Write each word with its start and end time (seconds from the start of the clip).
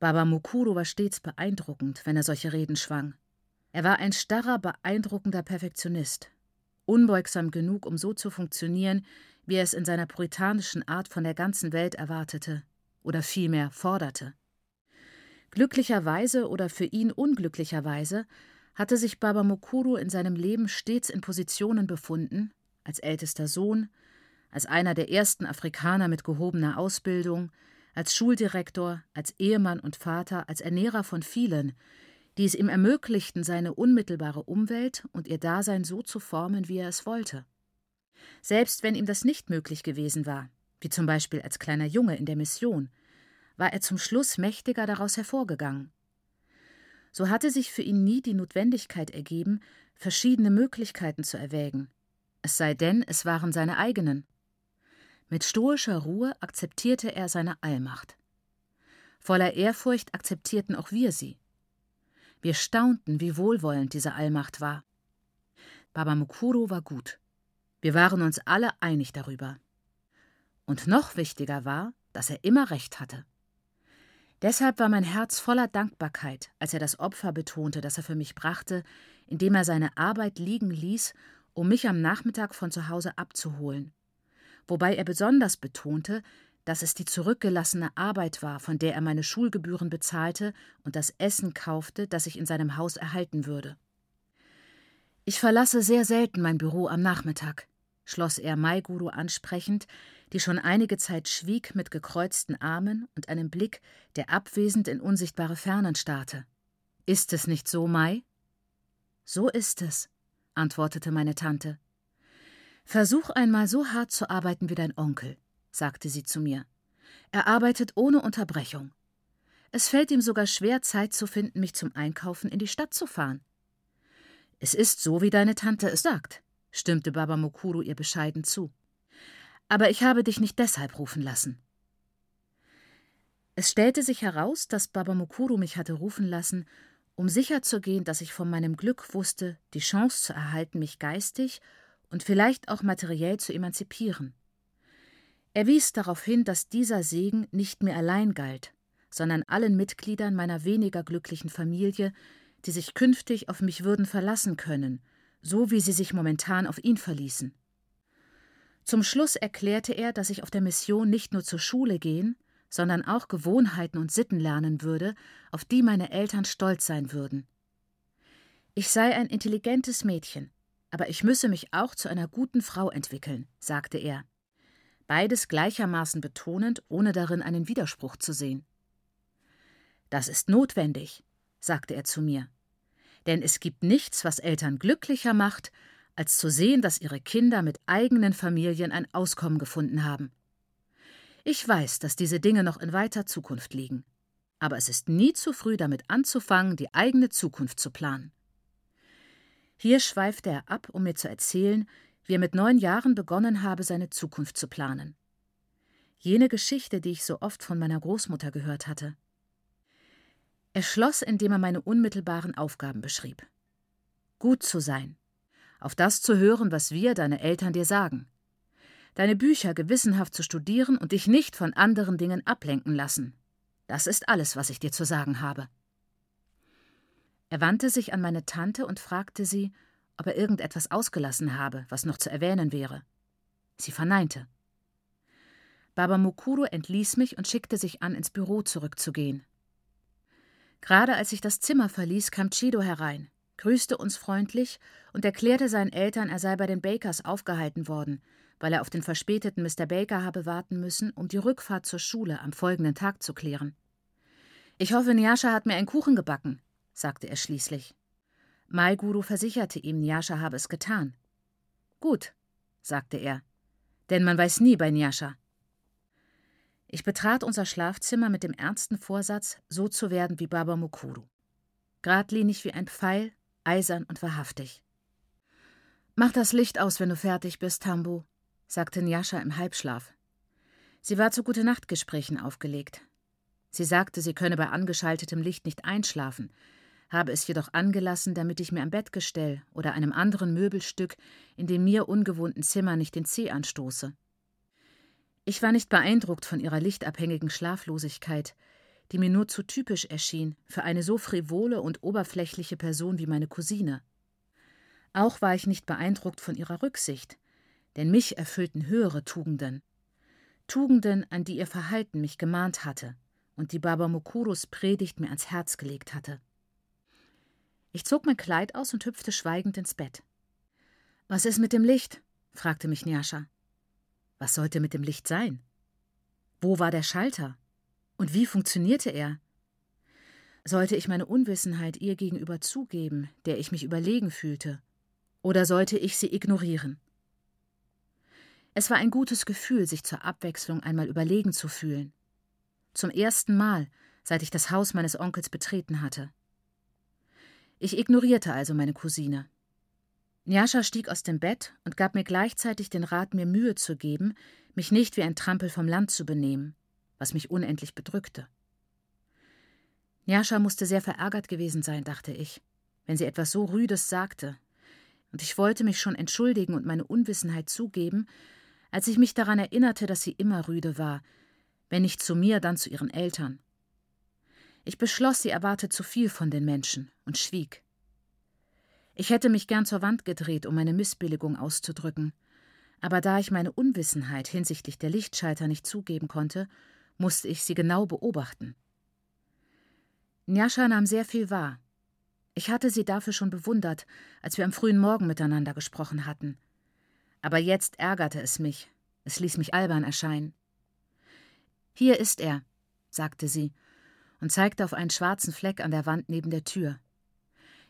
Baba 0.00 0.24
Mukuru 0.24 0.76
war 0.76 0.84
stets 0.84 1.18
beeindruckend, 1.18 2.02
wenn 2.04 2.16
er 2.16 2.22
solche 2.22 2.52
Reden 2.52 2.76
schwang. 2.76 3.14
Er 3.72 3.82
war 3.82 3.98
ein 3.98 4.12
starrer, 4.12 4.58
beeindruckender 4.58 5.42
Perfektionist, 5.42 6.30
unbeugsam 6.86 7.50
genug, 7.50 7.84
um 7.84 7.98
so 7.98 8.12
zu 8.12 8.30
funktionieren, 8.30 9.04
wie 9.44 9.56
er 9.56 9.64
es 9.64 9.74
in 9.74 9.84
seiner 9.84 10.06
puritanischen 10.06 10.86
Art 10.86 11.08
von 11.08 11.24
der 11.24 11.34
ganzen 11.34 11.72
Welt 11.72 11.96
erwartete 11.96 12.62
oder 13.02 13.22
vielmehr 13.22 13.70
forderte. 13.70 14.34
Glücklicherweise 15.50 16.48
oder 16.48 16.68
für 16.68 16.84
ihn 16.84 17.10
unglücklicherweise 17.10 18.26
hatte 18.74 18.96
sich 18.96 19.18
Baba 19.18 19.42
Mukuru 19.42 19.96
in 19.96 20.10
seinem 20.10 20.36
Leben 20.36 20.68
stets 20.68 21.10
in 21.10 21.20
Positionen 21.20 21.88
befunden, 21.88 22.52
als 22.84 23.00
ältester 23.00 23.48
Sohn, 23.48 23.88
als 24.50 24.66
einer 24.66 24.94
der 24.94 25.10
ersten 25.10 25.44
Afrikaner 25.44 26.06
mit 26.06 26.22
gehobener 26.22 26.78
Ausbildung, 26.78 27.50
als 27.98 28.14
Schuldirektor, 28.14 29.02
als 29.12 29.34
Ehemann 29.38 29.80
und 29.80 29.96
Vater, 29.96 30.48
als 30.48 30.60
Ernährer 30.60 31.02
von 31.02 31.24
vielen, 31.24 31.72
die 32.38 32.44
es 32.44 32.54
ihm 32.54 32.68
ermöglichten, 32.68 33.42
seine 33.42 33.74
unmittelbare 33.74 34.44
Umwelt 34.44 35.04
und 35.10 35.26
ihr 35.26 35.38
Dasein 35.38 35.82
so 35.82 36.02
zu 36.02 36.20
formen, 36.20 36.68
wie 36.68 36.78
er 36.78 36.88
es 36.88 37.06
wollte. 37.06 37.44
Selbst 38.40 38.84
wenn 38.84 38.94
ihm 38.94 39.04
das 39.04 39.24
nicht 39.24 39.50
möglich 39.50 39.82
gewesen 39.82 40.26
war, 40.26 40.48
wie 40.80 40.90
zum 40.90 41.06
Beispiel 41.06 41.42
als 41.42 41.58
kleiner 41.58 41.86
Junge 41.86 42.16
in 42.16 42.24
der 42.24 42.36
Mission, 42.36 42.88
war 43.56 43.72
er 43.72 43.80
zum 43.80 43.98
Schluss 43.98 44.38
mächtiger 44.38 44.86
daraus 44.86 45.16
hervorgegangen. 45.16 45.90
So 47.10 47.28
hatte 47.28 47.50
sich 47.50 47.72
für 47.72 47.82
ihn 47.82 48.04
nie 48.04 48.22
die 48.22 48.34
Notwendigkeit 48.34 49.10
ergeben, 49.10 49.58
verschiedene 49.96 50.50
Möglichkeiten 50.52 51.24
zu 51.24 51.36
erwägen, 51.36 51.88
es 52.42 52.56
sei 52.56 52.74
denn, 52.74 53.02
es 53.02 53.24
waren 53.24 53.50
seine 53.50 53.76
eigenen. 53.76 54.24
Mit 55.30 55.44
stoischer 55.44 55.98
Ruhe 55.98 56.32
akzeptierte 56.40 57.14
er 57.14 57.28
seine 57.28 57.62
Allmacht. 57.62 58.16
Voller 59.20 59.54
Ehrfurcht 59.54 60.14
akzeptierten 60.14 60.74
auch 60.74 60.90
wir 60.90 61.12
sie. 61.12 61.38
Wir 62.40 62.54
staunten, 62.54 63.20
wie 63.20 63.36
wohlwollend 63.36 63.92
diese 63.92 64.14
Allmacht 64.14 64.60
war. 64.60 64.84
Baba 65.92 66.14
Mukuru 66.14 66.70
war 66.70 66.80
gut. 66.80 67.18
Wir 67.80 67.94
waren 67.94 68.22
uns 68.22 68.38
alle 68.40 68.70
einig 68.80 69.12
darüber. 69.12 69.58
Und 70.64 70.86
noch 70.86 71.16
wichtiger 71.16 71.64
war, 71.64 71.92
dass 72.12 72.30
er 72.30 72.42
immer 72.42 72.70
recht 72.70 73.00
hatte. 73.00 73.24
Deshalb 74.40 74.78
war 74.78 74.88
mein 74.88 75.02
Herz 75.02 75.40
voller 75.40 75.66
Dankbarkeit, 75.66 76.50
als 76.58 76.72
er 76.72 76.80
das 76.80 77.00
Opfer 77.00 77.32
betonte, 77.32 77.80
das 77.80 77.98
er 77.98 78.04
für 78.04 78.14
mich 78.14 78.34
brachte, 78.34 78.84
indem 79.26 79.56
er 79.56 79.64
seine 79.64 79.96
Arbeit 79.96 80.38
liegen 80.38 80.70
ließ, 80.70 81.12
um 81.54 81.68
mich 81.68 81.88
am 81.88 82.00
Nachmittag 82.00 82.54
von 82.54 82.70
zu 82.70 82.88
Hause 82.88 83.18
abzuholen. 83.18 83.92
Wobei 84.68 84.94
er 84.94 85.04
besonders 85.04 85.56
betonte, 85.56 86.22
dass 86.66 86.82
es 86.82 86.92
die 86.94 87.06
zurückgelassene 87.06 87.90
Arbeit 87.96 88.42
war, 88.42 88.60
von 88.60 88.78
der 88.78 88.94
er 88.94 89.00
meine 89.00 89.22
Schulgebühren 89.22 89.88
bezahlte 89.88 90.52
und 90.84 90.94
das 90.96 91.14
Essen 91.16 91.54
kaufte, 91.54 92.06
das 92.06 92.26
ich 92.26 92.38
in 92.38 92.44
seinem 92.44 92.76
Haus 92.76 92.96
erhalten 92.96 93.46
würde. 93.46 93.78
Ich 95.24 95.40
verlasse 95.40 95.82
sehr 95.82 96.04
selten 96.04 96.42
mein 96.42 96.58
Büro 96.58 96.86
am 96.86 97.00
Nachmittag, 97.00 97.66
schloss 98.04 98.36
er 98.36 98.56
Maiguru 98.56 99.08
ansprechend, 99.08 99.86
die 100.32 100.40
schon 100.40 100.58
einige 100.58 100.98
Zeit 100.98 101.28
schwieg 101.28 101.74
mit 101.74 101.90
gekreuzten 101.90 102.60
Armen 102.60 103.08
und 103.16 103.30
einem 103.30 103.48
Blick, 103.48 103.80
der 104.16 104.28
abwesend 104.28 104.88
in 104.88 105.00
unsichtbare 105.00 105.56
Fernen 105.56 105.94
starrte. 105.94 106.44
Ist 107.06 107.32
es 107.32 107.46
nicht 107.46 107.68
so, 107.68 107.86
Mai? 107.86 108.22
So 109.24 109.48
ist 109.48 109.80
es, 109.80 110.10
antwortete 110.54 111.12
meine 111.12 111.34
Tante. 111.34 111.78
Versuch 112.90 113.28
einmal 113.28 113.68
so 113.68 113.88
hart 113.88 114.10
zu 114.10 114.30
arbeiten 114.30 114.70
wie 114.70 114.74
dein 114.74 114.96
Onkel, 114.96 115.36
sagte 115.70 116.08
sie 116.08 116.22
zu 116.22 116.40
mir. 116.40 116.64
Er 117.32 117.46
arbeitet 117.46 117.92
ohne 117.96 118.22
Unterbrechung. 118.22 118.92
Es 119.72 119.90
fällt 119.90 120.10
ihm 120.10 120.22
sogar 120.22 120.46
schwer, 120.46 120.80
Zeit 120.80 121.12
zu 121.12 121.26
finden, 121.26 121.60
mich 121.60 121.74
zum 121.74 121.94
Einkaufen 121.94 122.50
in 122.50 122.58
die 122.58 122.66
Stadt 122.66 122.94
zu 122.94 123.06
fahren. 123.06 123.42
Es 124.58 124.72
ist 124.72 125.02
so, 125.02 125.20
wie 125.20 125.28
deine 125.28 125.54
Tante 125.54 125.90
es 125.90 126.00
sagt, 126.00 126.42
stimmte 126.70 127.12
Baba 127.12 127.36
Mukuru 127.36 127.82
ihr 127.82 127.94
bescheiden 127.94 128.42
zu. 128.42 128.72
Aber 129.68 129.90
ich 129.90 130.02
habe 130.02 130.24
dich 130.24 130.40
nicht 130.40 130.58
deshalb 130.58 130.98
rufen 130.98 131.20
lassen. 131.20 131.60
Es 133.54 133.68
stellte 133.68 134.02
sich 134.02 134.22
heraus, 134.22 134.66
dass 134.66 134.88
Baba 134.88 135.12
Mukuru 135.12 135.58
mich 135.58 135.76
hatte 135.76 135.92
rufen 135.92 136.26
lassen, 136.26 136.66
um 137.16 137.28
sicherzugehen, 137.28 138.04
dass 138.04 138.22
ich 138.22 138.32
von 138.32 138.48
meinem 138.48 138.78
Glück 138.78 139.12
wusste, 139.12 139.58
die 139.74 139.80
Chance 139.80 140.22
zu 140.22 140.32
erhalten, 140.32 140.78
mich 140.78 140.98
geistig 140.98 141.60
und 142.10 142.22
vielleicht 142.22 142.68
auch 142.68 142.82
materiell 142.82 143.38
zu 143.38 143.52
emanzipieren. 143.52 144.34
Er 145.54 145.66
wies 145.66 145.92
darauf 145.92 146.22
hin, 146.22 146.44
dass 146.44 146.68
dieser 146.68 147.02
Segen 147.02 147.48
nicht 147.50 147.82
mir 147.82 147.96
allein 147.96 148.34
galt, 148.34 148.72
sondern 149.10 149.42
allen 149.44 149.76
Mitgliedern 149.76 150.34
meiner 150.34 150.64
weniger 150.64 151.02
glücklichen 151.02 151.50
Familie, 151.50 152.12
die 152.64 152.70
sich 152.70 152.94
künftig 152.94 153.48
auf 153.48 153.60
mich 153.60 153.84
würden 153.84 154.06
verlassen 154.06 154.56
können, 154.56 155.00
so 155.42 155.70
wie 155.70 155.80
sie 155.80 155.92
sich 155.92 156.12
momentan 156.12 156.66
auf 156.66 156.82
ihn 156.82 156.96
verließen. 156.96 157.54
Zum 158.84 159.02
Schluss 159.02 159.36
erklärte 159.36 159.92
er, 159.92 160.12
dass 160.12 160.30
ich 160.30 160.42
auf 160.42 160.50
der 160.50 160.60
Mission 160.60 161.10
nicht 161.10 161.32
nur 161.32 161.44
zur 161.44 161.58
Schule 161.58 161.98
gehen, 161.98 162.36
sondern 162.70 163.04
auch 163.04 163.28
Gewohnheiten 163.28 163.98
und 163.98 164.12
Sitten 164.12 164.40
lernen 164.40 164.82
würde, 164.82 165.14
auf 165.50 165.64
die 165.64 165.82
meine 165.82 166.10
Eltern 166.10 166.44
stolz 166.44 166.86
sein 166.86 167.12
würden. 167.12 167.46
Ich 168.74 168.88
sei 168.88 169.14
ein 169.14 169.26
intelligentes 169.26 170.04
Mädchen, 170.04 170.50
aber 170.90 171.08
ich 171.08 171.22
müsse 171.22 171.48
mich 171.48 171.72
auch 171.72 171.94
zu 171.94 172.08
einer 172.08 172.28
guten 172.28 172.62
Frau 172.62 172.90
entwickeln, 172.90 173.46
sagte 173.58 173.98
er. 173.98 174.24
Beides 175.06 175.48
gleichermaßen 175.48 176.20
betonend, 176.20 176.82
ohne 176.88 177.12
darin 177.12 177.42
einen 177.42 177.68
Widerspruch 177.68 178.16
zu 178.16 178.32
sehen. 178.32 178.66
Das 180.10 180.28
ist 180.28 180.48
notwendig, 180.48 181.24
sagte 181.60 181.94
er 181.94 182.04
zu 182.04 182.22
mir. 182.22 182.48
Denn 183.26 183.42
es 183.42 183.60
gibt 183.60 183.82
nichts, 183.82 184.24
was 184.24 184.38
Eltern 184.38 184.78
glücklicher 184.78 185.34
macht, 185.34 185.72
als 186.14 186.36
zu 186.36 186.50
sehen, 186.50 186.82
dass 186.82 187.00
ihre 187.00 187.20
Kinder 187.20 187.62
mit 187.62 187.78
eigenen 187.86 188.32
Familien 188.32 188.90
ein 188.90 189.06
Auskommen 189.12 189.58
gefunden 189.58 190.04
haben. 190.04 190.32
Ich 191.44 191.66
weiß, 191.66 191.98
dass 192.00 192.16
diese 192.16 192.40
Dinge 192.40 192.62
noch 192.62 192.78
in 192.78 192.92
weiter 192.92 193.24
Zukunft 193.24 193.72
liegen. 193.72 194.04
Aber 194.58 194.76
es 194.76 194.88
ist 194.88 195.08
nie 195.08 195.32
zu 195.32 195.52
früh, 195.52 195.76
damit 195.76 196.02
anzufangen, 196.08 196.76
die 196.76 196.92
eigene 196.92 197.28
Zukunft 197.28 197.78
zu 197.78 197.90
planen. 197.90 198.32
Hier 199.80 200.00
schweifte 200.00 200.50
er 200.50 200.68
ab, 200.68 200.88
um 200.92 201.04
mir 201.04 201.14
zu 201.14 201.28
erzählen, 201.28 201.88
wie 202.24 202.34
er 202.34 202.40
mit 202.40 202.54
neun 202.54 202.78
Jahren 202.78 203.14
begonnen 203.14 203.62
habe, 203.62 203.84
seine 203.84 204.10
Zukunft 204.10 204.56
zu 204.56 204.66
planen. 204.66 205.16
Jene 206.18 206.48
Geschichte, 206.48 207.00
die 207.00 207.12
ich 207.12 207.24
so 207.24 207.40
oft 207.40 207.62
von 207.62 207.78
meiner 207.78 208.00
Großmutter 208.00 208.50
gehört 208.50 208.88
hatte. 208.88 209.16
Er 210.72 210.82
schloss, 210.82 211.22
indem 211.22 211.52
er 211.52 211.58
meine 211.58 211.80
unmittelbaren 211.80 212.56
Aufgaben 212.56 213.00
beschrieb. 213.00 213.46
Gut 214.40 214.64
zu 214.64 214.80
sein, 214.80 215.16
auf 215.78 215.94
das 215.94 216.20
zu 216.20 216.36
hören, 216.36 216.72
was 216.72 216.90
wir, 216.90 217.14
deine 217.14 217.40
Eltern, 217.40 217.72
dir 217.72 217.84
sagen, 217.84 218.26
deine 219.14 219.36
Bücher 219.36 219.74
gewissenhaft 219.74 220.34
zu 220.34 220.42
studieren 220.42 220.98
und 220.98 221.12
dich 221.12 221.28
nicht 221.28 221.54
von 221.54 221.72
anderen 221.72 222.18
Dingen 222.18 222.44
ablenken 222.46 222.94
lassen. 222.94 223.34
Das 223.86 224.08
ist 224.08 224.28
alles, 224.28 224.56
was 224.56 224.70
ich 224.70 224.80
dir 224.80 224.92
zu 224.92 225.04
sagen 225.04 225.40
habe. 225.40 225.68
Er 227.50 227.60
wandte 227.60 227.90
sich 227.90 228.12
an 228.12 228.20
meine 228.20 228.44
Tante 228.44 228.86
und 228.86 229.00
fragte 229.00 229.44
sie, 229.44 229.72
ob 230.18 230.26
er 230.26 230.36
irgendetwas 230.36 230.90
ausgelassen 230.90 231.58
habe, 231.58 231.86
was 231.88 232.04
noch 232.04 232.18
zu 232.18 232.30
erwähnen 232.30 232.72
wäre. 232.72 233.02
Sie 233.78 233.92
verneinte. 233.92 234.46
Baba 235.94 236.18
Mukuru 236.18 236.64
entließ 236.64 237.16
mich 237.16 237.38
und 237.38 237.48
schickte 237.48 237.76
sich 237.76 238.02
an, 238.02 238.14
ins 238.14 238.30
Büro 238.30 238.62
zurückzugehen. 238.62 239.44
Gerade 240.80 241.14
als 241.14 241.32
ich 241.32 241.40
das 241.40 241.60
Zimmer 241.60 241.88
verließ, 241.88 242.30
kam 242.30 242.50
Chido 242.50 242.80
herein, 242.80 243.30
grüßte 243.56 243.96
uns 243.96 244.16
freundlich 244.16 244.78
und 245.12 245.24
erklärte 245.24 245.68
seinen 245.68 245.92
Eltern, 245.92 246.28
er 246.28 246.38
sei 246.38 246.54
bei 246.56 246.66
den 246.66 246.80
Bakers 246.80 247.24
aufgehalten 247.24 247.88
worden, 247.88 248.22
weil 248.60 248.72
er 248.72 248.80
auf 248.80 248.90
den 248.90 249.02
verspäteten 249.02 249.62
Mr. 249.62 249.86
Baker 249.86 250.24
habe 250.24 250.46
warten 250.46 250.80
müssen, 250.80 251.10
um 251.10 251.28
die 251.28 251.36
Rückfahrt 251.36 251.86
zur 251.86 251.98
Schule 251.98 252.40
am 252.40 252.52
folgenden 252.52 252.94
Tag 252.94 253.22
zu 253.22 253.34
klären. 253.34 253.74
Ich 254.78 254.92
hoffe, 254.92 255.14
Nyasha 255.14 255.52
hat 255.52 255.66
mir 255.66 255.74
einen 255.74 255.86
Kuchen 255.86 256.14
gebacken, 256.14 256.60
sagte 256.98 257.28
er 257.28 257.36
schließlich. 257.36 257.94
Maiguru 258.66 259.22
versicherte 259.22 259.78
ihm, 259.78 260.00
Nyasha 260.00 260.40
habe 260.40 260.56
es 260.56 260.68
getan. 260.68 261.14
Gut, 262.00 262.34
sagte 262.82 263.16
er, 263.16 263.42
denn 264.10 264.24
man 264.24 264.36
weiß 264.36 264.60
nie 264.60 264.76
bei 264.76 264.90
Nyasha. 264.90 265.36
Ich 266.88 267.04
betrat 267.04 267.44
unser 267.44 267.66
Schlafzimmer 267.66 268.30
mit 268.30 268.42
dem 268.42 268.52
ernsten 268.52 268.98
Vorsatz, 268.98 269.58
so 269.68 269.88
zu 269.88 270.10
werden 270.10 270.40
wie 270.40 270.46
Baba 270.46 270.76
Mukuru. 270.76 271.24
Gradlinig 272.02 272.64
wie 272.64 272.72
ein 272.72 272.86
Pfeil, 272.86 273.32
eisern 273.64 274.04
und 274.04 274.22
wahrhaftig. 274.22 274.82
Mach 276.16 276.32
das 276.32 276.52
Licht 276.52 276.80
aus, 276.80 276.98
wenn 276.98 277.10
du 277.10 277.16
fertig 277.16 277.58
bist, 277.58 277.82
Tambu, 277.82 278.22
sagte 278.66 279.02
Nyasha 279.02 279.38
im 279.38 279.56
Halbschlaf. 279.56 280.12
Sie 281.00 281.16
war 281.16 281.30
zu 281.30 281.44
Gute-Nacht-Gesprächen 281.44 282.38
aufgelegt. 282.40 283.02
Sie 283.70 283.84
sagte, 283.84 284.20
sie 284.20 284.34
könne 284.34 284.56
bei 284.56 284.68
angeschaltetem 284.68 285.42
Licht 285.42 285.64
nicht 285.66 285.84
einschlafen, 285.84 286.50
habe 287.10 287.32
es 287.32 287.46
jedoch 287.46 287.72
angelassen, 287.72 288.34
damit 288.34 288.60
ich 288.60 288.72
mir 288.72 288.82
am 288.82 288.90
Bettgestell 288.90 289.62
oder 289.72 289.92
einem 289.92 290.12
anderen 290.12 290.52
Möbelstück 290.52 291.16
in 291.56 291.66
dem 291.66 291.84
mir 291.84 292.08
ungewohnten 292.08 292.62
Zimmer 292.62 292.96
nicht 292.96 293.14
den 293.14 293.24
Zeh 293.24 293.50
anstoße. 293.50 294.14
Ich 295.44 295.62
war 295.62 295.72
nicht 295.72 295.88
beeindruckt 295.88 296.44
von 296.44 296.60
ihrer 296.60 296.80
lichtabhängigen 296.80 297.48
Schlaflosigkeit, 297.48 298.54
die 299.12 299.18
mir 299.18 299.30
nur 299.30 299.48
zu 299.48 299.62
typisch 299.62 300.04
erschien 300.04 300.56
für 300.66 300.82
eine 300.82 301.02
so 301.02 301.16
frivole 301.16 301.80
und 301.80 302.02
oberflächliche 302.02 302.76
Person 302.76 303.18
wie 303.18 303.26
meine 303.26 303.46
Cousine. 303.46 304.02
Auch 305.14 305.40
war 305.40 305.54
ich 305.54 305.66
nicht 305.66 305.86
beeindruckt 305.86 306.40
von 306.40 306.54
ihrer 306.54 306.82
Rücksicht, 306.82 307.38
denn 307.96 308.10
mich 308.10 308.36
erfüllten 308.36 308.86
höhere 308.86 309.24
Tugenden. 309.24 309.82
Tugenden, 310.66 311.24
an 311.30 311.44
die 311.44 311.56
ihr 311.56 311.66
Verhalten 311.66 312.20
mich 312.20 312.36
gemahnt 312.36 312.84
hatte 312.84 313.16
und 313.56 313.72
die 313.72 313.78
Baba 313.78 314.06
Mukuros 314.06 314.66
Predigt 314.66 315.18
mir 315.18 315.28
ans 315.28 315.50
Herz 315.50 315.78
gelegt 315.78 316.14
hatte. 316.14 316.40
Ich 317.92 318.04
zog 318.04 318.26
mein 318.26 318.36
Kleid 318.36 318.74
aus 318.74 318.92
und 318.92 319.04
hüpfte 319.04 319.32
schweigend 319.32 319.76
ins 319.78 319.94
Bett. 319.94 320.22
Was 321.28 321.44
ist 321.44 321.58
mit 321.58 321.72
dem 321.72 321.84
Licht? 321.84 322.22
fragte 322.52 322.88
mich 322.88 323.06
Nyasha. 323.06 323.46
Was 324.38 324.54
sollte 324.54 324.80
mit 324.80 324.94
dem 324.94 325.02
Licht 325.02 325.26
sein? 325.26 325.60
Wo 326.60 326.78
war 326.78 326.90
der 326.90 327.02
Schalter? 327.02 327.56
Und 328.16 328.34
wie 328.34 328.46
funktionierte 328.46 329.10
er? 329.10 329.40
Sollte 330.64 330.96
ich 330.96 331.08
meine 331.08 331.26
Unwissenheit 331.26 331.96
ihr 331.98 332.16
gegenüber 332.16 332.60
zugeben, 332.60 333.30
der 333.46 333.58
ich 333.58 333.72
mich 333.72 333.84
überlegen 333.84 334.30
fühlte, 334.30 334.82
oder 335.40 335.64
sollte 335.64 335.96
ich 335.96 336.18
sie 336.18 336.34
ignorieren? 336.34 337.00
Es 338.74 338.90
war 338.90 338.96
ein 338.96 339.10
gutes 339.10 339.46
Gefühl, 339.46 339.86
sich 339.86 340.04
zur 340.04 340.24
Abwechslung 340.24 340.82
einmal 340.82 341.08
überlegen 341.08 341.52
zu 341.52 341.68
fühlen. 341.68 342.12
Zum 342.92 343.10
ersten 343.10 343.56
Mal, 343.56 343.88
seit 344.24 344.42
ich 344.42 344.50
das 344.50 344.70
Haus 344.70 344.94
meines 344.94 345.18
Onkels 345.18 345.48
betreten 345.48 346.02
hatte. 346.02 346.30
Ich 347.78 347.96
ignorierte 347.96 348.52
also 348.52 348.74
meine 348.74 348.92
Cousine. 348.92 349.48
Njascha 350.44 350.82
stieg 350.82 351.08
aus 351.08 351.22
dem 351.22 351.38
Bett 351.38 351.74
und 351.84 351.96
gab 351.96 352.14
mir 352.14 352.24
gleichzeitig 352.24 352.90
den 352.90 353.04
Rat, 353.04 353.34
mir 353.34 353.46
Mühe 353.46 353.74
zu 353.74 353.96
geben, 353.96 354.34
mich 354.74 354.90
nicht 354.90 355.16
wie 355.16 355.22
ein 355.22 355.36
Trampel 355.36 355.68
vom 355.68 355.86
Land 355.86 356.10
zu 356.10 356.24
benehmen, 356.24 356.74
was 357.18 357.34
mich 357.34 357.50
unendlich 357.50 357.94
bedrückte. 357.94 358.48
Njascha 360.26 360.58
musste 360.58 360.86
sehr 360.86 361.02
verärgert 361.02 361.48
gewesen 361.48 361.82
sein, 361.82 362.04
dachte 362.04 362.32
ich, 362.32 362.62
wenn 363.06 363.16
sie 363.16 363.26
etwas 363.26 363.50
so 363.50 363.64
Rüdes 363.64 364.08
sagte, 364.08 364.56
und 365.30 365.42
ich 365.42 365.58
wollte 365.58 365.84
mich 365.84 366.00
schon 366.00 366.14
entschuldigen 366.14 366.74
und 366.74 366.86
meine 366.86 367.04
Unwissenheit 367.04 367.68
zugeben, 367.68 368.26
als 368.90 369.06
ich 369.08 369.18
mich 369.18 369.34
daran 369.34 369.58
erinnerte, 369.58 370.06
dass 370.06 370.22
sie 370.22 370.32
immer 370.32 370.66
rüde 370.68 370.96
war, 370.96 371.22
wenn 371.90 372.02
nicht 372.02 372.22
zu 372.22 372.34
mir, 372.34 372.60
dann 372.60 372.76
zu 372.76 372.88
ihren 372.88 373.10
Eltern. 373.10 373.58
Ich 374.88 374.96
beschloss, 374.96 375.42
sie 375.42 375.50
erwarte 375.50 375.90
zu 375.90 376.02
viel 376.02 376.30
von 376.30 376.50
den 376.50 376.64
Menschen 376.64 377.10
und 377.26 377.36
schwieg. 377.36 377.82
Ich 379.14 379.28
hätte 379.28 379.50
mich 379.50 379.66
gern 379.66 379.84
zur 379.84 380.00
Wand 380.00 380.24
gedreht, 380.24 380.64
um 380.64 380.74
meine 380.74 380.94
Missbilligung 380.94 381.56
auszudrücken, 381.56 382.32
aber 383.02 383.20
da 383.20 383.38
ich 383.38 383.50
meine 383.50 383.70
Unwissenheit 383.70 384.48
hinsichtlich 384.48 384.98
der 384.98 385.10
Lichtschalter 385.10 385.68
nicht 385.68 385.86
zugeben 385.86 386.26
konnte, 386.26 386.70
musste 387.18 387.48
ich 387.48 387.64
sie 387.64 387.74
genau 387.74 388.06
beobachten. 388.06 388.76
Njascha 390.46 390.88
nahm 390.88 391.04
sehr 391.04 391.26
viel 391.26 391.50
wahr. 391.50 391.78
Ich 392.54 392.70
hatte 392.70 392.88
sie 392.88 393.04
dafür 393.04 393.34
schon 393.34 393.50
bewundert, 393.50 394.06
als 394.40 394.56
wir 394.56 394.64
am 394.64 394.72
frühen 394.72 394.98
Morgen 394.98 395.26
miteinander 395.26 395.74
gesprochen 395.74 396.24
hatten. 396.24 396.56
Aber 397.42 397.58
jetzt 397.58 397.98
ärgerte 397.98 398.40
es 398.40 398.58
mich, 398.58 398.90
es 399.24 399.38
ließ 399.38 399.58
mich 399.58 399.74
albern 399.74 400.02
erscheinen. 400.02 400.54
Hier 401.92 402.18
ist 402.18 402.40
er, 402.40 402.62
sagte 403.10 403.48
sie 403.48 403.74
und 404.40 404.52
zeigte 404.52 404.84
auf 404.84 404.94
einen 404.94 405.10
schwarzen 405.10 405.52
Fleck 405.52 405.80
an 405.80 405.90
der 405.90 406.06
Wand 406.06 406.28
neben 406.28 406.50
der 406.50 406.64
Tür. 406.64 406.98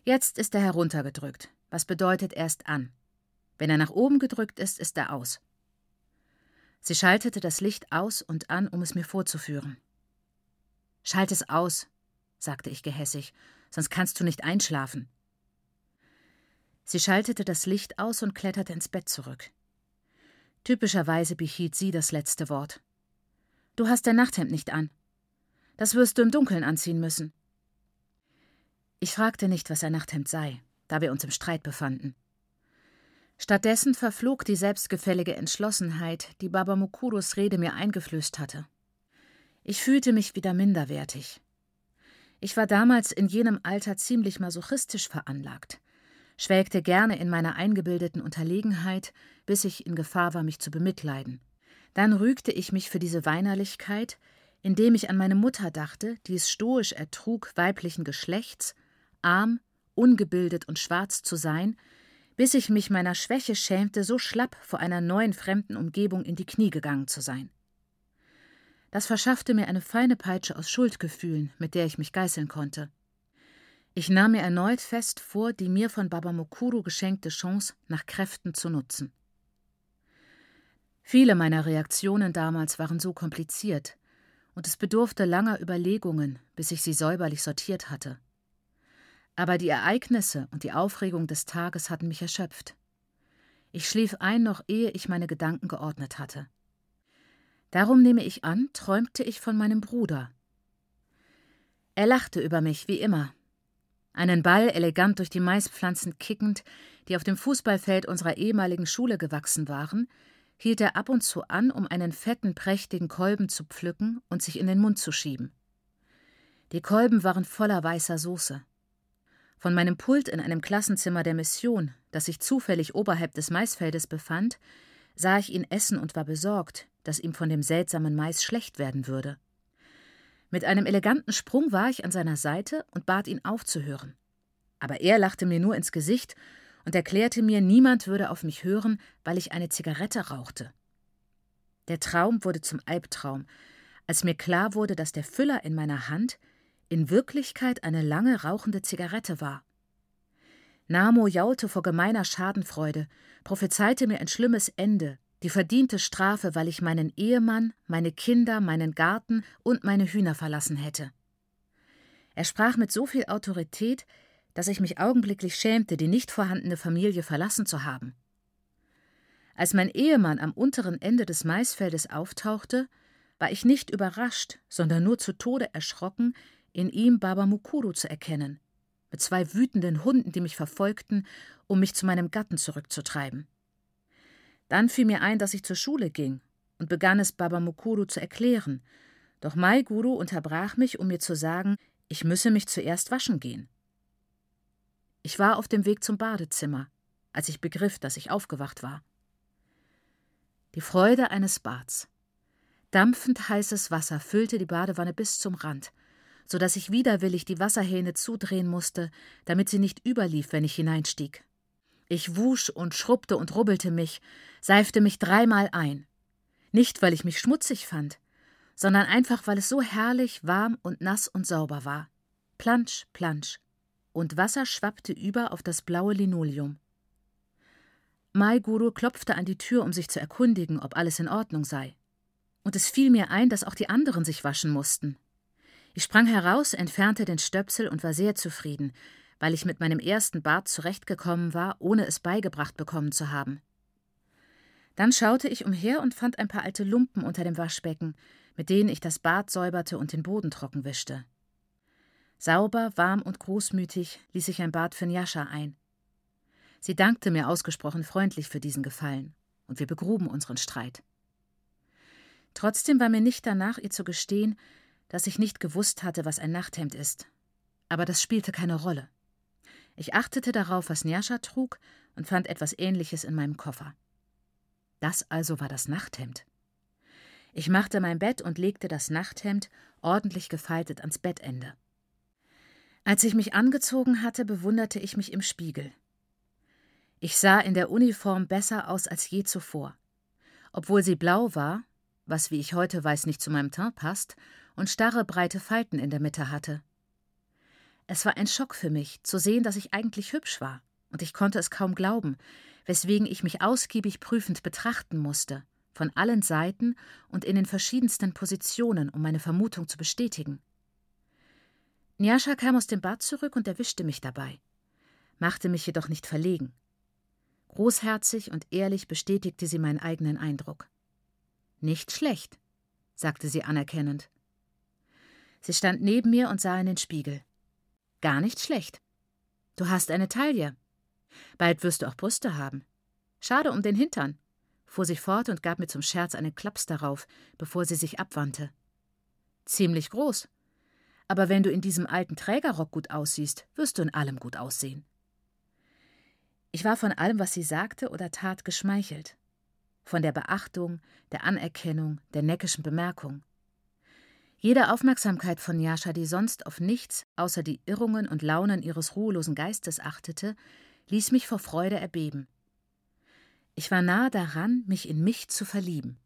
Jetzt 0.05 0.39
ist 0.39 0.55
er 0.55 0.61
heruntergedrückt, 0.61 1.51
was 1.71 1.85
bedeutet 1.85 2.33
er 2.33 2.47
ist 2.47 2.67
an. 2.67 2.93
Wenn 3.59 3.71
er 3.71 3.79
nach 3.79 3.91
oben 3.91 4.19
gedrückt 4.19 4.59
ist, 4.59 4.79
ist 4.79 4.97
er 4.97 5.13
aus. 5.13 5.41
Sie 6.81 6.95
schaltete 6.95 7.41
das 7.41 7.61
Licht 7.61 7.93
aus 7.93 8.23
und 8.23 8.51
an, 8.51 8.69
um 8.69 8.83
es 8.83 8.95
mir 8.95 9.05
vorzuführen. 9.05 9.77
Schalt 11.03 11.33
es 11.33 11.49
aus, 11.49 11.89
sagte 12.39 12.71
ich 12.71 12.83
gehässig, 12.83 13.35
sonst 13.71 13.91
kannst 13.91 14.19
du 14.21 14.25
nicht 14.25 14.45
einschlafen. 14.45 15.09
Sie 16.85 17.01
schaltete 17.01 17.45
das 17.45 17.67
Licht 17.67 17.99
aus 17.99 18.23
und 18.23 18.35
kletterte 18.35 18.73
ins 18.73 18.89
Bett 18.89 19.09
zurück. 19.09 19.51
Typischerweise 20.65 21.37
behielt 21.37 21.75
sie 21.75 21.91
das 21.91 22.13
letzte 22.13 22.49
Wort. 22.49 22.81
Du 23.77 23.89
hast 23.89 24.07
dein 24.07 24.17
Nachthemd 24.17 24.51
nicht 24.51 24.73
an. 24.73 24.91
Das 25.79 25.95
wirst 25.95 26.19
du 26.19 26.23
im 26.23 26.33
Dunkeln 26.33 26.65
anziehen 26.65 27.01
müssen. 27.01 27.33
Ich 28.99 29.13
fragte 29.13 29.49
nicht, 29.49 29.71
was 29.71 29.85
ein 29.85 29.93
Nachthemd 29.93 30.29
sei, 30.29 30.61
da 30.89 31.01
wir 31.01 31.13
uns 31.13 31.23
im 31.23 31.31
Streit 31.31 31.63
befanden. 31.63 32.17
Stattdessen 33.39 33.95
verflog 33.95 34.45
die 34.45 34.57
selbstgefällige 34.57 35.37
Entschlossenheit, 35.37 36.31
die 36.41 36.49
Baba 36.49 36.75
Mukuros 36.75 37.37
Rede 37.37 37.59
mir 37.59 37.75
eingeflößt 37.75 38.41
hatte. 38.41 38.67
Ich 39.63 39.81
fühlte 39.81 40.13
mich 40.13 40.35
wieder 40.35 40.53
minderwertig. 40.53 41.41
Ich 42.41 42.57
war 42.57 42.67
damals 42.67 43.13
in 43.13 43.29
jenem 43.29 43.61
Alter 43.63 43.97
ziemlich 43.97 44.41
masochistisch 44.41 45.09
veranlagt, 45.09 45.81
schwelgte 46.37 46.83
gerne 46.83 47.21
in 47.21 47.29
meiner 47.29 47.55
eingebildeten 47.55 48.21
Unterlegenheit, 48.21 49.13
bis 49.47 49.63
ich 49.63 49.87
in 49.87 49.95
Gefahr 49.95 50.35
war, 50.35 50.43
mich 50.43 50.59
zu 50.59 50.73
bemitleiden. 50.73 51.41
Dann 51.95 52.13
rügte 52.13 52.51
ich 52.51 52.73
mich 52.73 52.91
für 52.91 52.99
diese 52.99 53.25
Weinerlichkeit, 53.25 54.19
indem 54.63 54.95
ich 54.95 55.11
an 55.11 55.17
meine 55.17 55.35
Mutter 55.35 55.71
dachte, 55.71 56.17
die 56.27 56.35
es 56.35 56.51
stoisch 56.51 56.93
ertrug, 56.93 57.53
weiblichen 57.55 58.05
Geschlechts, 58.05 58.75
arm, 59.23 59.61
ungebildet 59.95 60.69
und 60.69 60.79
schwarz 60.79 61.23
zu 61.23 61.37
sein, 61.37 61.77
bis 62.37 62.55
ich 62.55 62.69
mich 62.69 62.89
meiner 62.89 63.17
Schwäche 63.17 63.57
schämte, 63.57 64.05
so 64.05 64.19
schlapp 64.19 64.57
vor 64.63 64.79
einer 64.79 65.01
neuen 65.01 65.33
fremden 65.33 65.77
Umgebung 65.77 66.25
in 66.25 66.37
die 66.37 66.47
Knie 66.47 66.71
gegangen 66.71 67.09
zu 67.09 67.21
sein. 67.21 67.51
Das 68.91 69.07
verschaffte 69.07 69.55
mir 69.55 69.67
eine 69.69 69.81
feine 69.81 70.17
Peitsche 70.17 70.57
aus 70.57 70.71
Schuldgefühlen, 70.71 71.53
mit 71.59 71.75
der 71.75 71.85
ich 71.85 71.99
mich 71.99 72.13
geißeln 72.13 72.49
konnte. 72.49 72.91
Ich 73.95 74.09
nahm 74.09 74.33
mir 74.33 74.43
erneut 74.43 74.81
fest 74.81 75.19
vor, 75.19 75.53
die 75.53 75.69
mir 75.69 75.91
von 75.91 76.09
Baba 76.09 76.33
Mokuru 76.33 76.83
geschenkte 76.83 77.29
Chance 77.29 77.75
nach 77.89 78.07
Kräften 78.07 78.55
zu 78.55 78.71
nutzen. 78.71 79.13
Viele 81.03 81.35
meiner 81.35 81.67
Reaktionen 81.67 82.33
damals 82.33 82.79
waren 82.79 83.01
so 83.01 83.13
kompliziert, 83.13 83.98
und 84.59 84.67
es 84.67 84.77
bedurfte 84.77 85.25
langer 85.25 85.61
Überlegungen, 85.61 86.41
bis 86.57 86.73
ich 86.73 86.83
sie 86.83 86.93
säuberlich 86.93 87.45
sortiert 87.45 87.91
hatte. 87.91 88.19
Aber 89.37 89.57
die 89.57 89.69
Ereignisse 89.69 90.49
und 90.51 90.65
die 90.65 90.73
Aufregung 90.73 91.29
des 91.29 91.45
Tages 91.45 91.91
hatten 91.91 92.09
mich 92.09 92.23
erschöpft. 92.23 92.75
Ich 93.71 93.89
schlief 93.89 94.17
ein, 94.19 94.43
noch 94.43 94.65
ehe 94.67 94.91
ich 94.91 95.09
meine 95.09 95.29
Gedanken 95.29 95.69
geordnet 95.69 96.19
hatte. 96.19 96.49
Darum 97.71 98.03
nehme 98.03 98.25
ich 98.25 98.43
an, 98.43 98.69
träumte 98.73 99.23
ich 99.23 99.41
von 99.41 99.57
meinem 99.57 99.81
Bruder. 99.81 100.33
Er 101.95 102.09
lachte 102.09 102.41
über 102.41 102.61
mich, 102.61 102.89
wie 102.89 102.99
immer. 102.99 103.33
Einen 104.13 104.43
Ball 104.43 104.71
elegant 104.71 105.21
durch 105.21 105.31
die 105.31 105.39
Maispflanzen 105.39 106.19
kickend, 106.19 106.65
die 107.07 107.15
auf 107.15 107.23
dem 107.23 107.37
Fußballfeld 107.37 108.07
unserer 108.07 108.39
ehemaligen 108.39 108.87
Schule 108.87 109.19
gewachsen 109.19 109.69
waren, 109.69 110.09
hielt 110.59 110.81
er 110.81 110.97
ab 110.97 111.09
und 111.09 111.23
zu 111.23 111.45
an, 111.45 111.71
um 111.71 111.87
einen 111.87 112.13
fetten, 112.13 112.55
prächtigen 112.55 113.09
Kolben 113.09 113.49
zu 113.49 113.65
pflücken 113.65 114.21
und 114.29 114.43
sich 114.43 114.59
in 114.59 114.67
den 114.67 114.81
Mund 114.81 114.99
zu 114.99 115.13
schieben. 115.13 115.53
Die 116.73 116.83
Kolben 116.83 117.25
waren 117.25 117.45
voller 117.45 117.83
weißer 117.83 118.19
Soße. 118.19 118.63
Von 119.59 119.75
meinem 119.75 119.97
Pult 119.97 120.29
in 120.29 120.41
einem 120.41 120.61
Klassenzimmer 120.61 121.23
der 121.23 121.35
Mission, 121.35 121.95
das 122.11 122.27
sich 122.27 122.41
zufällig 122.41 122.95
oberhalb 122.95 123.35
des 123.35 123.51
Maisfeldes 123.51 124.07
befand, 124.07 124.59
sah 125.15 125.39
ich 125.39 125.53
ihn 125.53 125.65
essen 125.71 125.99
und 125.99 126.15
war 126.15 126.25
besorgt, 126.25 126.87
dass 127.05 127.19
ihm 127.19 127.33
von 127.33 127.49
dem 127.49 127.63
seltsamen 127.63 128.15
Mais 128.15 128.43
schlecht 128.43 128.79
werden 128.79 129.07
würde. 129.07 129.39
Mit 130.51 130.65
einem 130.65 130.87
eleganten 130.87 131.33
Sprung 131.33 131.73
war 131.73 131.89
ich 131.89 132.05
an 132.05 132.11
seiner 132.11 132.37
Seite 132.37 132.85
und 132.91 133.07
bat 133.07 133.29
ihn 133.29 133.41
aufzuhören. 133.45 134.15
Aber 134.81 135.01
er 135.01 135.19
lachte 135.19 135.47
mir 135.47 135.61
nur 135.61 135.75
ins 135.75 135.93
Gesicht 135.93 136.37
und 136.85 136.95
erklärte 136.95 137.43
mir, 137.43 137.61
niemand 137.61 138.07
würde 138.07 138.31
auf 138.31 138.43
mich 138.43 138.65
hören, 138.65 139.01
weil 139.25 139.39
ich 139.39 139.53
eine 139.53 139.69
Zigarette 139.69 140.31
rauchte. 140.31 140.73
Der 141.89 142.01
Traum 142.01 142.45
wurde 142.45 142.61
zum 142.61 142.81
Albtraum, 142.87 143.47
als 144.07 144.25
mir 144.25 144.35
klar 144.35 144.75
wurde, 144.75 144.97
dass 144.97 145.13
der 145.13 145.25
Füller 145.25 145.65
in 145.65 145.75
meiner 145.75 146.09
Hand 146.09 146.39
in 146.89 147.11
Wirklichkeit 147.11 147.85
eine 147.85 148.03
lange 148.03 148.43
rauchende 148.43 148.83
Zigarette 148.83 149.41
war. 149.41 149.63
Namo 150.87 151.27
jaulte 151.27 151.69
vor 151.69 151.83
gemeiner 151.83 152.25
Schadenfreude, 152.25 153.09
prophezeite 153.45 154.07
mir 154.07 154.21
ein 154.21 154.29
schlimmes 154.29 154.71
Ende, 154.71 155.19
die 155.43 155.51
verdiente 155.51 155.99
Strafe, 155.99 156.55
weil 156.55 156.67
ich 156.67 156.83
meinen 156.83 157.13
Ehemann, 157.17 157.75
meine 157.87 158.11
Kinder, 158.11 158.61
meinen 158.61 158.95
Garten 158.95 159.45
und 159.63 159.85
meine 159.85 160.07
Hühner 160.07 160.35
verlassen 160.35 160.77
hätte. 160.77 161.13
Er 162.35 162.45
sprach 162.45 162.77
mit 162.77 162.91
so 162.91 163.05
viel 163.05 163.27
Autorität, 163.27 164.07
dass 164.59 164.67
ich 164.67 164.81
mich 164.81 164.99
augenblicklich 164.99 165.55
schämte, 165.55 165.97
die 165.97 166.09
nicht 166.09 166.33
vorhandene 166.33 166.77
Familie 166.77 167.23
verlassen 167.23 167.65
zu 167.65 167.85
haben. 167.85 168.17
Als 169.55 169.73
mein 169.73 169.89
Ehemann 169.89 170.41
am 170.41 170.51
unteren 170.51 171.01
Ende 171.01 171.27
des 171.27 171.45
Maisfeldes 171.45 172.11
auftauchte, 172.11 172.89
war 173.39 173.53
ich 173.53 173.65
nicht 173.65 173.89
überrascht, 173.89 174.59
sondern 174.69 175.05
nur 175.05 175.17
zu 175.17 175.33
Tode 175.33 175.73
erschrocken, 175.75 176.35
in 176.73 176.91
ihm 176.91 177.21
Baba 177.21 177.47
Mukuru 177.47 177.93
zu 177.93 178.11
erkennen, 178.11 178.59
mit 179.13 179.21
zwei 179.21 179.55
wütenden 179.55 180.03
Hunden, 180.03 180.33
die 180.33 180.41
mich 180.41 180.57
verfolgten, 180.57 181.25
um 181.69 181.79
mich 181.79 181.95
zu 181.95 182.05
meinem 182.05 182.33
Gatten 182.33 182.59
zurückzutreiben. 182.59 183.47
Dann 184.67 184.89
fiel 184.89 185.05
mir 185.05 185.21
ein, 185.21 185.39
dass 185.39 185.55
ich 185.55 185.63
zur 185.63 185.77
Schule 185.77 186.11
ging 186.11 186.41
und 186.81 186.89
begann 186.89 187.21
es 187.21 187.31
Baba 187.31 187.61
Mukuru 187.61 188.07
zu 188.07 188.21
erklären, 188.21 188.83
Doch 189.41 189.55
Mai 189.55 189.83
Guru 189.83 190.15
unterbrach 190.15 190.77
mich, 190.77 190.99
um 190.99 191.07
mir 191.07 191.21
zu 191.21 191.37
sagen, 191.37 191.77
ich 192.09 192.25
müsse 192.25 192.51
mich 192.51 192.67
zuerst 192.67 193.13
waschen 193.13 193.39
gehen. 193.39 193.69
Ich 195.23 195.39
war 195.39 195.57
auf 195.57 195.69
dem 195.69 195.85
Weg 195.85 196.05
zum 196.05 196.17
Badezimmer, 196.17 196.89
als 197.33 197.49
ich 197.49 197.61
begriff, 197.61 197.99
dass 197.99 198.17
ich 198.17 198.31
aufgewacht 198.31 198.83
war. 198.83 199.03
Die 200.75 200.81
Freude 200.81 201.31
eines 201.31 201.61
Bads. 201.61 202.09
Dampfend 202.91 203.49
heißes 203.49 203.91
Wasser 203.91 204.21
füllte 204.21 204.59
die 204.59 204.67
Badewanne 204.67 205.13
bis 205.13 205.39
zum 205.39 205.55
Rand, 205.55 205.93
so 206.47 206.57
dass 206.59 206.77
ich 206.77 206.91
widerwillig 206.91 207.45
die 207.45 207.59
Wasserhähne 207.59 208.15
zudrehen 208.15 208.67
musste, 208.67 209.11
damit 209.45 209.69
sie 209.69 209.79
nicht 209.79 210.07
überlief, 210.07 210.53
wenn 210.53 210.65
ich 210.65 210.75
hineinstieg. 210.75 211.45
Ich 212.09 212.37
wusch 212.37 212.71
und 212.71 212.95
schrubbte 212.95 213.37
und 213.37 213.55
rubbelte 213.55 213.91
mich, 213.91 214.21
seifte 214.61 215.01
mich 215.01 215.19
dreimal 215.19 215.69
ein. 215.73 216.07
Nicht, 216.73 217.03
weil 217.03 217.13
ich 217.13 217.25
mich 217.25 217.39
schmutzig 217.39 217.87
fand, 217.87 218.19
sondern 218.75 219.07
einfach, 219.07 219.47
weil 219.47 219.59
es 219.59 219.69
so 219.69 219.83
herrlich 219.83 220.45
warm 220.45 220.79
und 220.83 221.01
nass 221.01 221.29
und 221.29 221.47
sauber 221.47 221.85
war. 221.85 222.09
Plansch, 222.57 223.07
plansch. 223.13 223.61
Und 224.13 224.37
Wasser 224.37 224.67
schwappte 224.67 225.13
über 225.13 225.53
auf 225.53 225.63
das 225.63 225.83
blaue 225.83 226.15
Linoleum. 226.15 226.79
Mai 228.33 228.59
Guru 228.59 228.91
klopfte 228.91 229.35
an 229.35 229.45
die 229.45 229.59
Tür, 229.59 229.83
um 229.83 229.93
sich 229.93 230.09
zu 230.09 230.21
erkundigen, 230.21 230.79
ob 230.79 230.97
alles 230.97 231.19
in 231.19 231.29
Ordnung 231.29 231.65
sei. 231.65 231.97
Und 232.63 232.77
es 232.77 232.89
fiel 232.89 233.11
mir 233.11 233.31
ein, 233.31 233.49
dass 233.49 233.65
auch 233.65 233.75
die 233.75 233.89
anderen 233.89 234.25
sich 234.25 234.45
waschen 234.45 234.71
mussten. 234.71 235.17
Ich 235.95 236.05
sprang 236.05 236.27
heraus, 236.27 236.75
entfernte 236.75 237.25
den 237.25 237.39
Stöpsel 237.39 237.89
und 237.89 238.05
war 238.05 238.15
sehr 238.15 238.35
zufrieden, 238.35 238.93
weil 239.41 239.55
ich 239.55 239.65
mit 239.65 239.81
meinem 239.81 239.99
ersten 239.99 240.43
Bart 240.43 240.69
zurechtgekommen 240.69 241.55
war, 241.55 241.77
ohne 241.79 242.07
es 242.07 242.21
beigebracht 242.21 242.77
bekommen 242.77 243.13
zu 243.13 243.31
haben. 243.31 243.63
Dann 244.95 245.13
schaute 245.13 245.49
ich 245.49 245.65
umher 245.65 246.01
und 246.01 246.15
fand 246.15 246.39
ein 246.39 246.49
paar 246.49 246.65
alte 246.65 246.85
Lumpen 246.85 247.23
unter 247.23 247.45
dem 247.45 247.57
Waschbecken, 247.57 248.15
mit 248.57 248.69
denen 248.69 248.89
ich 248.89 249.01
das 249.01 249.19
Bad 249.19 249.51
säuberte 249.51 249.97
und 249.97 250.13
den 250.13 250.23
Boden 250.23 250.51
trocken 250.51 250.85
wischte. 250.85 251.25
Sauber, 252.41 252.93
warm 252.95 253.21
und 253.21 253.41
großmütig 253.41 254.21
ließ 254.33 254.47
ich 254.47 254.63
ein 254.63 254.71
Bad 254.71 254.95
für 254.95 255.07
Njascha 255.07 255.43
ein. 255.43 255.77
Sie 256.81 256.95
dankte 256.95 257.33
mir 257.33 257.49
ausgesprochen 257.49 258.05
freundlich 258.05 258.49
für 258.49 258.61
diesen 258.61 258.85
Gefallen, 258.85 259.35
und 259.67 259.81
wir 259.81 259.89
begruben 259.89 260.29
unseren 260.29 260.57
Streit. 260.57 261.03
Trotzdem 262.55 263.01
war 263.01 263.09
mir 263.09 263.21
nicht 263.21 263.45
danach, 263.45 263.79
ihr 263.79 263.91
zu 263.91 264.05
gestehen, 264.05 264.57
dass 265.09 265.27
ich 265.27 265.41
nicht 265.41 265.59
gewusst 265.59 266.05
hatte, 266.05 266.25
was 266.25 266.39
ein 266.39 266.53
Nachthemd 266.53 266.95
ist. 266.95 267.27
Aber 267.89 268.05
das 268.05 268.23
spielte 268.23 268.53
keine 268.53 268.77
Rolle. 268.77 269.09
Ich 269.97 270.15
achtete 270.15 270.53
darauf, 270.53 270.91
was 270.91 271.05
Njascha 271.05 271.39
trug, 271.39 271.81
und 272.15 272.29
fand 272.29 272.47
etwas 272.47 272.73
Ähnliches 272.79 273.25
in 273.25 273.35
meinem 273.35 273.57
Koffer. 273.57 273.95
Das 275.01 275.29
also 275.29 275.59
war 275.59 275.69
das 275.69 275.89
Nachthemd. 275.89 276.45
Ich 277.53 277.69
machte 277.69 278.01
mein 278.01 278.21
Bett 278.21 278.43
und 278.43 278.59
legte 278.59 278.87
das 278.87 279.11
Nachthemd, 279.11 279.71
ordentlich 280.03 280.49
gefaltet, 280.49 281.01
ans 281.01 281.19
Bettende. 281.19 281.75
Als 283.09 283.25
ich 283.25 283.33
mich 283.33 283.55
angezogen 283.55 284.23
hatte, 284.23 284.45
bewunderte 284.45 284.99
ich 284.99 285.17
mich 285.17 285.33
im 285.33 285.41
Spiegel. 285.41 285.91
Ich 287.21 287.39
sah 287.39 287.59
in 287.59 287.73
der 287.73 287.91
Uniform 287.91 288.47
besser 288.47 288.91
aus 288.91 289.07
als 289.07 289.31
je 289.31 289.45
zuvor. 289.45 289.97
Obwohl 290.75 291.03
sie 291.03 291.17
blau 291.17 291.55
war, 291.55 291.85
was, 292.27 292.51
wie 292.51 292.61
ich 292.61 292.75
heute 292.75 293.03
weiß, 293.03 293.25
nicht 293.25 293.41
zu 293.41 293.51
meinem 293.51 293.71
Teint 293.71 293.95
passt, 293.95 294.37
und 294.77 294.91
starre, 294.91 295.25
breite 295.25 295.59
Falten 295.59 295.99
in 295.99 296.11
der 296.11 296.21
Mitte 296.21 296.51
hatte. 296.51 296.83
Es 298.09 298.27
war 298.27 298.37
ein 298.37 298.47
Schock 298.47 298.75
für 298.75 298.91
mich, 298.91 299.23
zu 299.23 299.39
sehen, 299.39 299.63
dass 299.63 299.77
ich 299.77 299.95
eigentlich 299.95 300.35
hübsch 300.35 300.61
war, 300.61 300.83
und 301.11 301.23
ich 301.23 301.33
konnte 301.33 301.59
es 301.59 301.71
kaum 301.71 301.95
glauben, 301.95 302.37
weswegen 302.85 303.27
ich 303.27 303.43
mich 303.43 303.63
ausgiebig 303.63 304.21
prüfend 304.21 304.63
betrachten 304.63 305.17
musste, 305.17 305.65
von 305.95 306.11
allen 306.15 306.43
Seiten 306.43 306.95
und 307.29 307.47
in 307.47 307.57
den 307.57 307.65
verschiedensten 307.65 308.35
Positionen, 308.35 309.09
um 309.09 309.23
meine 309.23 309.41
Vermutung 309.41 309.89
zu 309.89 309.97
bestätigen. 309.97 310.61
Njascha 312.21 312.57
kam 312.57 312.75
aus 312.75 312.89
dem 312.89 313.01
Bad 313.01 313.23
zurück 313.23 313.55
und 313.55 313.69
erwischte 313.69 314.03
mich 314.03 314.21
dabei, 314.21 314.59
machte 315.39 315.69
mich 315.69 315.87
jedoch 315.87 316.09
nicht 316.09 316.27
verlegen. 316.27 316.73
Großherzig 317.69 318.51
und 318.51 318.67
ehrlich 318.71 319.07
bestätigte 319.07 319.69
sie 319.69 319.79
meinen 319.79 320.01
eigenen 320.01 320.37
Eindruck. 320.37 320.89
Nicht 321.81 322.11
schlecht, 322.11 322.59
sagte 323.15 323.49
sie 323.49 323.63
anerkennend. 323.63 324.31
Sie 325.61 325.73
stand 325.73 326.03
neben 326.03 326.31
mir 326.31 326.49
und 326.49 326.61
sah 326.61 326.81
in 326.81 326.87
den 326.87 326.97
Spiegel. 326.97 327.41
Gar 328.21 328.41
nicht 328.41 328.59
schlecht. 328.59 329.01
Du 329.77 329.89
hast 329.89 330.11
eine 330.11 330.29
Taille. 330.29 330.75
Bald 331.57 331.85
wirst 331.85 332.03
du 332.03 332.09
auch 332.09 332.17
Brüste 332.17 332.57
haben. 332.57 332.85
Schade 333.39 333.71
um 333.71 333.81
den 333.81 333.95
Hintern, 333.95 334.37
fuhr 334.87 335.05
sie 335.05 335.15
fort 335.15 335.49
und 335.49 335.63
gab 335.63 335.79
mir 335.79 335.87
zum 335.87 336.03
Scherz 336.03 336.35
einen 336.35 336.57
Klaps 336.57 336.87
darauf, 336.87 337.29
bevor 337.59 337.85
sie 337.85 337.95
sich 337.95 338.19
abwandte. 338.19 338.73
Ziemlich 339.67 340.11
groß. 340.11 340.49
Aber 341.29 341.49
wenn 341.49 341.63
du 341.63 341.71
in 341.71 341.81
diesem 341.81 342.07
alten 342.07 342.37
Trägerrock 342.37 342.91
gut 342.91 343.11
aussiehst, 343.11 343.67
wirst 343.75 343.99
du 343.99 344.03
in 344.03 344.13
allem 344.13 344.39
gut 344.39 344.57
aussehen. 344.57 345.05
Ich 346.73 346.85
war 346.85 346.97
von 346.97 347.13
allem, 347.13 347.39
was 347.39 347.53
sie 347.53 347.63
sagte 347.63 348.11
oder 348.11 348.31
tat, 348.31 348.65
geschmeichelt 348.65 349.37
von 350.09 350.23
der 350.23 350.33
Beachtung, 350.33 351.01
der 351.31 351.45
Anerkennung, 351.45 352.21
der 352.33 352.43
neckischen 352.43 352.83
Bemerkung. 352.83 353.43
Jede 354.59 354.91
Aufmerksamkeit 354.91 355.61
von 355.61 355.79
Jascha, 355.79 356.13
die 356.13 356.27
sonst 356.27 356.67
auf 356.67 356.81
nichts 356.81 357.27
außer 357.37 357.63
die 357.63 357.81
Irrungen 357.87 358.27
und 358.27 358.43
Launen 358.43 358.83
ihres 358.83 359.15
ruhelosen 359.15 359.55
Geistes 359.55 360.01
achtete, 360.01 360.57
ließ 361.09 361.31
mich 361.31 361.47
vor 361.47 361.61
Freude 361.61 361.97
erbeben. 361.97 362.49
Ich 363.77 363.91
war 363.93 364.03
nahe 364.03 364.31
daran, 364.31 364.83
mich 364.87 365.09
in 365.09 365.23
mich 365.23 365.49
zu 365.49 365.65
verlieben. 365.65 366.19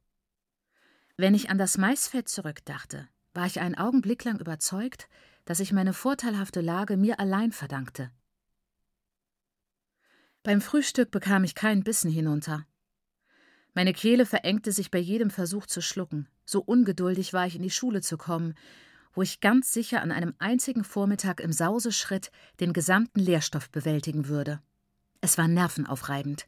Wenn 1.18 1.34
ich 1.34 1.50
an 1.50 1.58
das 1.58 1.76
Maisfeld 1.76 2.28
zurückdachte, 2.28 3.06
war 3.34 3.46
ich 3.46 3.60
einen 3.60 3.76
Augenblick 3.76 4.24
lang 4.24 4.38
überzeugt, 4.38 5.08
dass 5.44 5.60
ich 5.60 5.72
meine 5.72 5.92
vorteilhafte 5.92 6.60
Lage 6.60 6.96
mir 6.96 7.18
allein 7.18 7.52
verdankte. 7.52 8.10
Beim 10.42 10.60
Frühstück 10.60 11.10
bekam 11.10 11.44
ich 11.44 11.54
keinen 11.54 11.84
Bissen 11.84 12.10
hinunter, 12.10 12.66
meine 13.74 13.94
Kehle 13.94 14.26
verengte 14.26 14.70
sich 14.70 14.90
bei 14.90 14.98
jedem 14.98 15.30
Versuch 15.30 15.66
zu 15.66 15.80
schlucken. 15.80 16.28
So 16.44 16.60
ungeduldig 16.60 17.32
war 17.32 17.46
ich, 17.46 17.56
in 17.56 17.62
die 17.62 17.70
Schule 17.70 18.02
zu 18.02 18.18
kommen, 18.18 18.54
wo 19.14 19.22
ich 19.22 19.40
ganz 19.40 19.72
sicher 19.72 20.02
an 20.02 20.12
einem 20.12 20.34
einzigen 20.38 20.84
Vormittag 20.84 21.40
im 21.40 21.52
Sauseschritt 21.52 22.30
den 22.60 22.72
gesamten 22.72 23.20
Lehrstoff 23.20 23.70
bewältigen 23.70 24.28
würde. 24.28 24.60
Es 25.20 25.38
war 25.38 25.48
nervenaufreibend. 25.48 26.46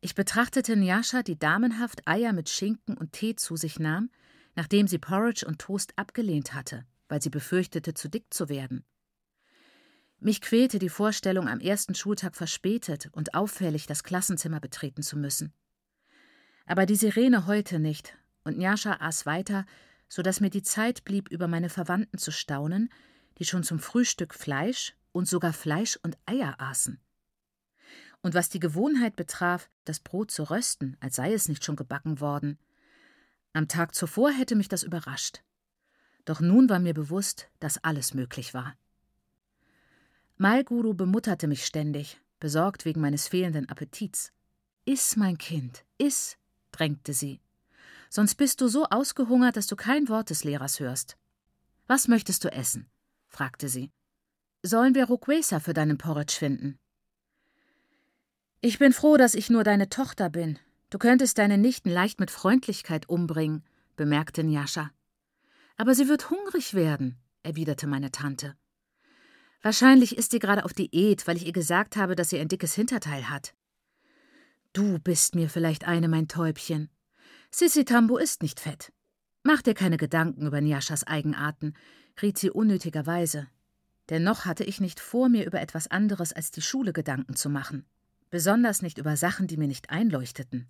Ich 0.00 0.14
betrachtete 0.14 0.76
Njascha, 0.76 1.22
die 1.22 1.38
damenhaft 1.38 2.06
Eier 2.06 2.32
mit 2.32 2.48
Schinken 2.48 2.96
und 2.96 3.12
Tee 3.12 3.36
zu 3.36 3.56
sich 3.56 3.78
nahm, 3.78 4.10
nachdem 4.56 4.88
sie 4.88 4.98
Porridge 4.98 5.46
und 5.46 5.60
Toast 5.60 5.92
abgelehnt 5.96 6.54
hatte, 6.54 6.84
weil 7.08 7.22
sie 7.22 7.30
befürchtete, 7.30 7.94
zu 7.94 8.08
dick 8.08 8.34
zu 8.34 8.48
werden. 8.48 8.84
Mich 10.18 10.40
quälte 10.40 10.78
die 10.78 10.88
Vorstellung, 10.88 11.46
am 11.46 11.60
ersten 11.60 11.94
Schultag 11.94 12.34
verspätet 12.34 13.10
und 13.12 13.34
auffällig 13.34 13.86
das 13.86 14.02
Klassenzimmer 14.02 14.60
betreten 14.60 15.02
zu 15.02 15.16
müssen. 15.16 15.52
Aber 16.64 16.86
die 16.86 16.96
Sirene 16.96 17.46
heulte 17.46 17.78
nicht, 17.78 18.16
und 18.42 18.56
Njascha 18.56 18.96
aß 19.00 19.26
weiter, 19.26 19.66
so 20.08 20.22
dass 20.22 20.40
mir 20.40 20.50
die 20.50 20.62
Zeit 20.62 21.04
blieb, 21.04 21.28
über 21.28 21.48
meine 21.48 21.68
Verwandten 21.68 22.18
zu 22.18 22.32
staunen, 22.32 22.90
die 23.38 23.44
schon 23.44 23.62
zum 23.62 23.78
Frühstück 23.78 24.34
Fleisch 24.34 24.94
und 25.12 25.28
sogar 25.28 25.52
Fleisch 25.52 25.98
und 26.02 26.16
Eier 26.26 26.56
aßen. 26.58 26.98
Und 28.22 28.34
was 28.34 28.48
die 28.48 28.60
Gewohnheit 28.60 29.16
betraf, 29.16 29.68
das 29.84 30.00
Brot 30.00 30.30
zu 30.30 30.50
rösten, 30.50 30.96
als 31.00 31.16
sei 31.16 31.32
es 31.32 31.48
nicht 31.48 31.64
schon 31.64 31.76
gebacken 31.76 32.20
worden. 32.20 32.58
Am 33.56 33.68
Tag 33.68 33.94
zuvor 33.94 34.32
hätte 34.32 34.54
mich 34.54 34.68
das 34.68 34.82
überrascht. 34.82 35.42
Doch 36.26 36.40
nun 36.40 36.68
war 36.68 36.78
mir 36.78 36.92
bewusst, 36.92 37.48
dass 37.58 37.82
alles 37.82 38.12
möglich 38.12 38.52
war. 38.52 38.76
Malguru 40.36 40.92
bemutterte 40.92 41.46
mich 41.46 41.64
ständig, 41.64 42.20
besorgt 42.38 42.84
wegen 42.84 43.00
meines 43.00 43.28
fehlenden 43.28 43.66
Appetits. 43.70 44.30
Iss, 44.84 45.16
mein 45.16 45.38
Kind, 45.38 45.86
iss, 45.96 46.36
drängte 46.70 47.14
sie. 47.14 47.40
Sonst 48.10 48.34
bist 48.34 48.60
du 48.60 48.68
so 48.68 48.84
ausgehungert, 48.90 49.56
dass 49.56 49.68
du 49.68 49.74
kein 49.74 50.10
Wort 50.10 50.28
des 50.28 50.44
Lehrers 50.44 50.78
hörst. 50.78 51.16
Was 51.86 52.08
möchtest 52.08 52.44
du 52.44 52.52
essen? 52.52 52.90
fragte 53.26 53.70
sie. 53.70 53.90
Sollen 54.62 54.94
wir 54.94 55.06
Ruquesa 55.06 55.60
für 55.60 55.72
deinen 55.72 55.96
Porridge 55.96 56.34
finden? 56.36 56.78
Ich 58.60 58.78
bin 58.78 58.92
froh, 58.92 59.16
dass 59.16 59.34
ich 59.34 59.48
nur 59.48 59.64
deine 59.64 59.88
Tochter 59.88 60.28
bin. 60.28 60.58
Du 60.90 60.98
könntest 60.98 61.38
deine 61.38 61.58
Nichten 61.58 61.90
leicht 61.90 62.20
mit 62.20 62.30
Freundlichkeit 62.30 63.08
umbringen, 63.08 63.64
bemerkte 63.96 64.44
Njascha. 64.44 64.90
Aber 65.76 65.94
sie 65.94 66.08
wird 66.08 66.30
hungrig 66.30 66.74
werden, 66.74 67.16
erwiderte 67.42 67.86
meine 67.86 68.12
Tante. 68.12 68.54
Wahrscheinlich 69.62 70.16
ist 70.16 70.30
sie 70.30 70.38
gerade 70.38 70.64
auf 70.64 70.72
Diät, 70.72 71.26
weil 71.26 71.36
ich 71.36 71.46
ihr 71.46 71.52
gesagt 71.52 71.96
habe, 71.96 72.14
dass 72.14 72.30
sie 72.30 72.38
ein 72.38 72.48
dickes 72.48 72.74
Hinterteil 72.74 73.28
hat. 73.28 73.54
Du 74.72 74.98
bist 75.00 75.34
mir 75.34 75.50
vielleicht 75.50 75.88
eine, 75.88 76.06
mein 76.06 76.28
Täubchen. 76.28 76.88
Sissi 77.50 77.84
Tambo 77.84 78.16
ist 78.16 78.42
nicht 78.42 78.60
fett. 78.60 78.92
Mach 79.42 79.62
dir 79.62 79.74
keine 79.74 79.96
Gedanken 79.96 80.46
über 80.46 80.60
Njaschas 80.60 81.04
Eigenarten, 81.04 81.74
riet 82.22 82.38
sie 82.38 82.50
unnötigerweise. 82.50 83.48
Denn 84.08 84.22
noch 84.22 84.44
hatte 84.44 84.64
ich 84.64 84.80
nicht 84.80 85.00
vor, 85.00 85.28
mir 85.28 85.46
über 85.46 85.60
etwas 85.60 85.90
anderes 85.90 86.32
als 86.32 86.52
die 86.52 86.62
Schule 86.62 86.92
Gedanken 86.92 87.34
zu 87.34 87.50
machen. 87.50 87.86
Besonders 88.30 88.82
nicht 88.82 88.98
über 88.98 89.16
Sachen, 89.16 89.46
die 89.46 89.56
mir 89.56 89.68
nicht 89.68 89.90
einleuchteten. 89.90 90.68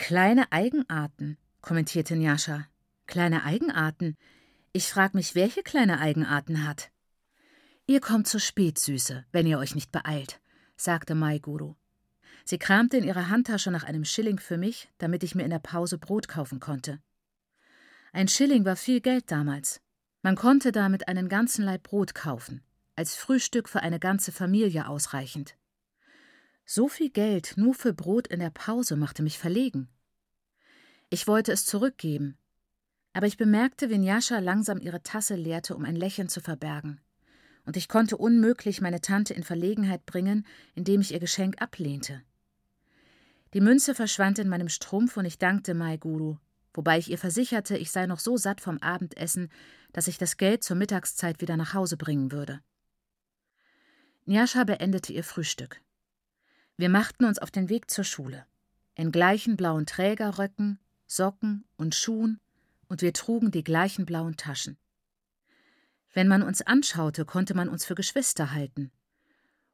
Kleine 0.00 0.50
Eigenarten, 0.50 1.36
kommentierte 1.60 2.16
Njascha. 2.16 2.66
Kleine 3.06 3.44
Eigenarten? 3.44 4.16
Ich 4.72 4.88
frag 4.88 5.12
mich, 5.12 5.34
welche 5.34 5.62
kleine 5.62 6.00
Eigenarten 6.00 6.66
hat. 6.66 6.90
Ihr 7.86 8.00
kommt 8.00 8.26
zu 8.26 8.40
spät, 8.40 8.78
Süße, 8.78 9.26
wenn 9.30 9.46
ihr 9.46 9.58
euch 9.58 9.74
nicht 9.74 9.92
beeilt, 9.92 10.40
sagte 10.74 11.14
Mai 11.14 11.38
Guru. 11.38 11.74
Sie 12.46 12.56
kramte 12.56 12.96
in 12.96 13.04
ihrer 13.04 13.28
Handtasche 13.28 13.70
nach 13.70 13.84
einem 13.84 14.06
Schilling 14.06 14.38
für 14.38 14.56
mich, 14.56 14.88
damit 14.96 15.22
ich 15.22 15.34
mir 15.34 15.44
in 15.44 15.50
der 15.50 15.58
Pause 15.58 15.98
Brot 15.98 16.28
kaufen 16.28 16.60
konnte. 16.60 16.98
Ein 18.14 18.26
Schilling 18.26 18.64
war 18.64 18.76
viel 18.76 19.02
Geld 19.02 19.30
damals. 19.30 19.82
Man 20.22 20.34
konnte 20.34 20.72
damit 20.72 21.08
einen 21.08 21.28
ganzen 21.28 21.62
Leib 21.62 21.82
Brot 21.82 22.14
kaufen, 22.14 22.62
als 22.96 23.16
Frühstück 23.16 23.68
für 23.68 23.82
eine 23.82 24.00
ganze 24.00 24.32
Familie 24.32 24.88
ausreichend. 24.88 25.56
So 26.72 26.86
viel 26.86 27.10
Geld 27.10 27.54
nur 27.56 27.74
für 27.74 27.92
Brot 27.92 28.28
in 28.28 28.38
der 28.38 28.50
Pause 28.50 28.94
machte 28.94 29.24
mich 29.24 29.40
verlegen. 29.40 29.88
Ich 31.08 31.26
wollte 31.26 31.50
es 31.50 31.66
zurückgeben, 31.66 32.38
aber 33.12 33.26
ich 33.26 33.36
bemerkte, 33.36 33.90
wie 33.90 33.98
Njascha 33.98 34.38
langsam 34.38 34.78
ihre 34.78 35.02
Tasse 35.02 35.34
leerte, 35.34 35.74
um 35.74 35.84
ein 35.84 35.96
Lächeln 35.96 36.28
zu 36.28 36.40
verbergen. 36.40 37.00
Und 37.64 37.76
ich 37.76 37.88
konnte 37.88 38.16
unmöglich 38.16 38.80
meine 38.80 39.00
Tante 39.00 39.34
in 39.34 39.42
Verlegenheit 39.42 40.06
bringen, 40.06 40.46
indem 40.76 41.00
ich 41.00 41.12
ihr 41.12 41.18
Geschenk 41.18 41.60
ablehnte. 41.60 42.22
Die 43.52 43.60
Münze 43.60 43.96
verschwand 43.96 44.38
in 44.38 44.48
meinem 44.48 44.68
Strumpf 44.68 45.16
und 45.16 45.24
ich 45.24 45.38
dankte 45.38 45.74
Mai 45.74 45.96
Guru, 45.96 46.36
wobei 46.72 46.98
ich 46.98 47.10
ihr 47.10 47.18
versicherte, 47.18 47.76
ich 47.76 47.90
sei 47.90 48.06
noch 48.06 48.20
so 48.20 48.36
satt 48.36 48.60
vom 48.60 48.78
Abendessen, 48.78 49.50
dass 49.92 50.06
ich 50.06 50.18
das 50.18 50.36
Geld 50.36 50.62
zur 50.62 50.76
Mittagszeit 50.76 51.40
wieder 51.40 51.56
nach 51.56 51.74
Hause 51.74 51.96
bringen 51.96 52.30
würde. 52.30 52.60
Njascha 54.24 54.62
beendete 54.62 55.12
ihr 55.12 55.24
Frühstück. 55.24 55.82
Wir 56.80 56.88
machten 56.88 57.26
uns 57.26 57.38
auf 57.38 57.50
den 57.50 57.68
Weg 57.68 57.90
zur 57.90 58.04
Schule. 58.04 58.46
In 58.94 59.12
gleichen 59.12 59.58
blauen 59.58 59.84
Trägerröcken, 59.84 60.78
Socken 61.06 61.66
und 61.76 61.94
Schuhen, 61.94 62.40
und 62.88 63.02
wir 63.02 63.12
trugen 63.12 63.50
die 63.50 63.62
gleichen 63.62 64.06
blauen 64.06 64.38
Taschen. 64.38 64.78
Wenn 66.14 66.26
man 66.26 66.42
uns 66.42 66.62
anschaute, 66.62 67.26
konnte 67.26 67.52
man 67.52 67.68
uns 67.68 67.84
für 67.84 67.94
Geschwister 67.94 68.54
halten. 68.54 68.90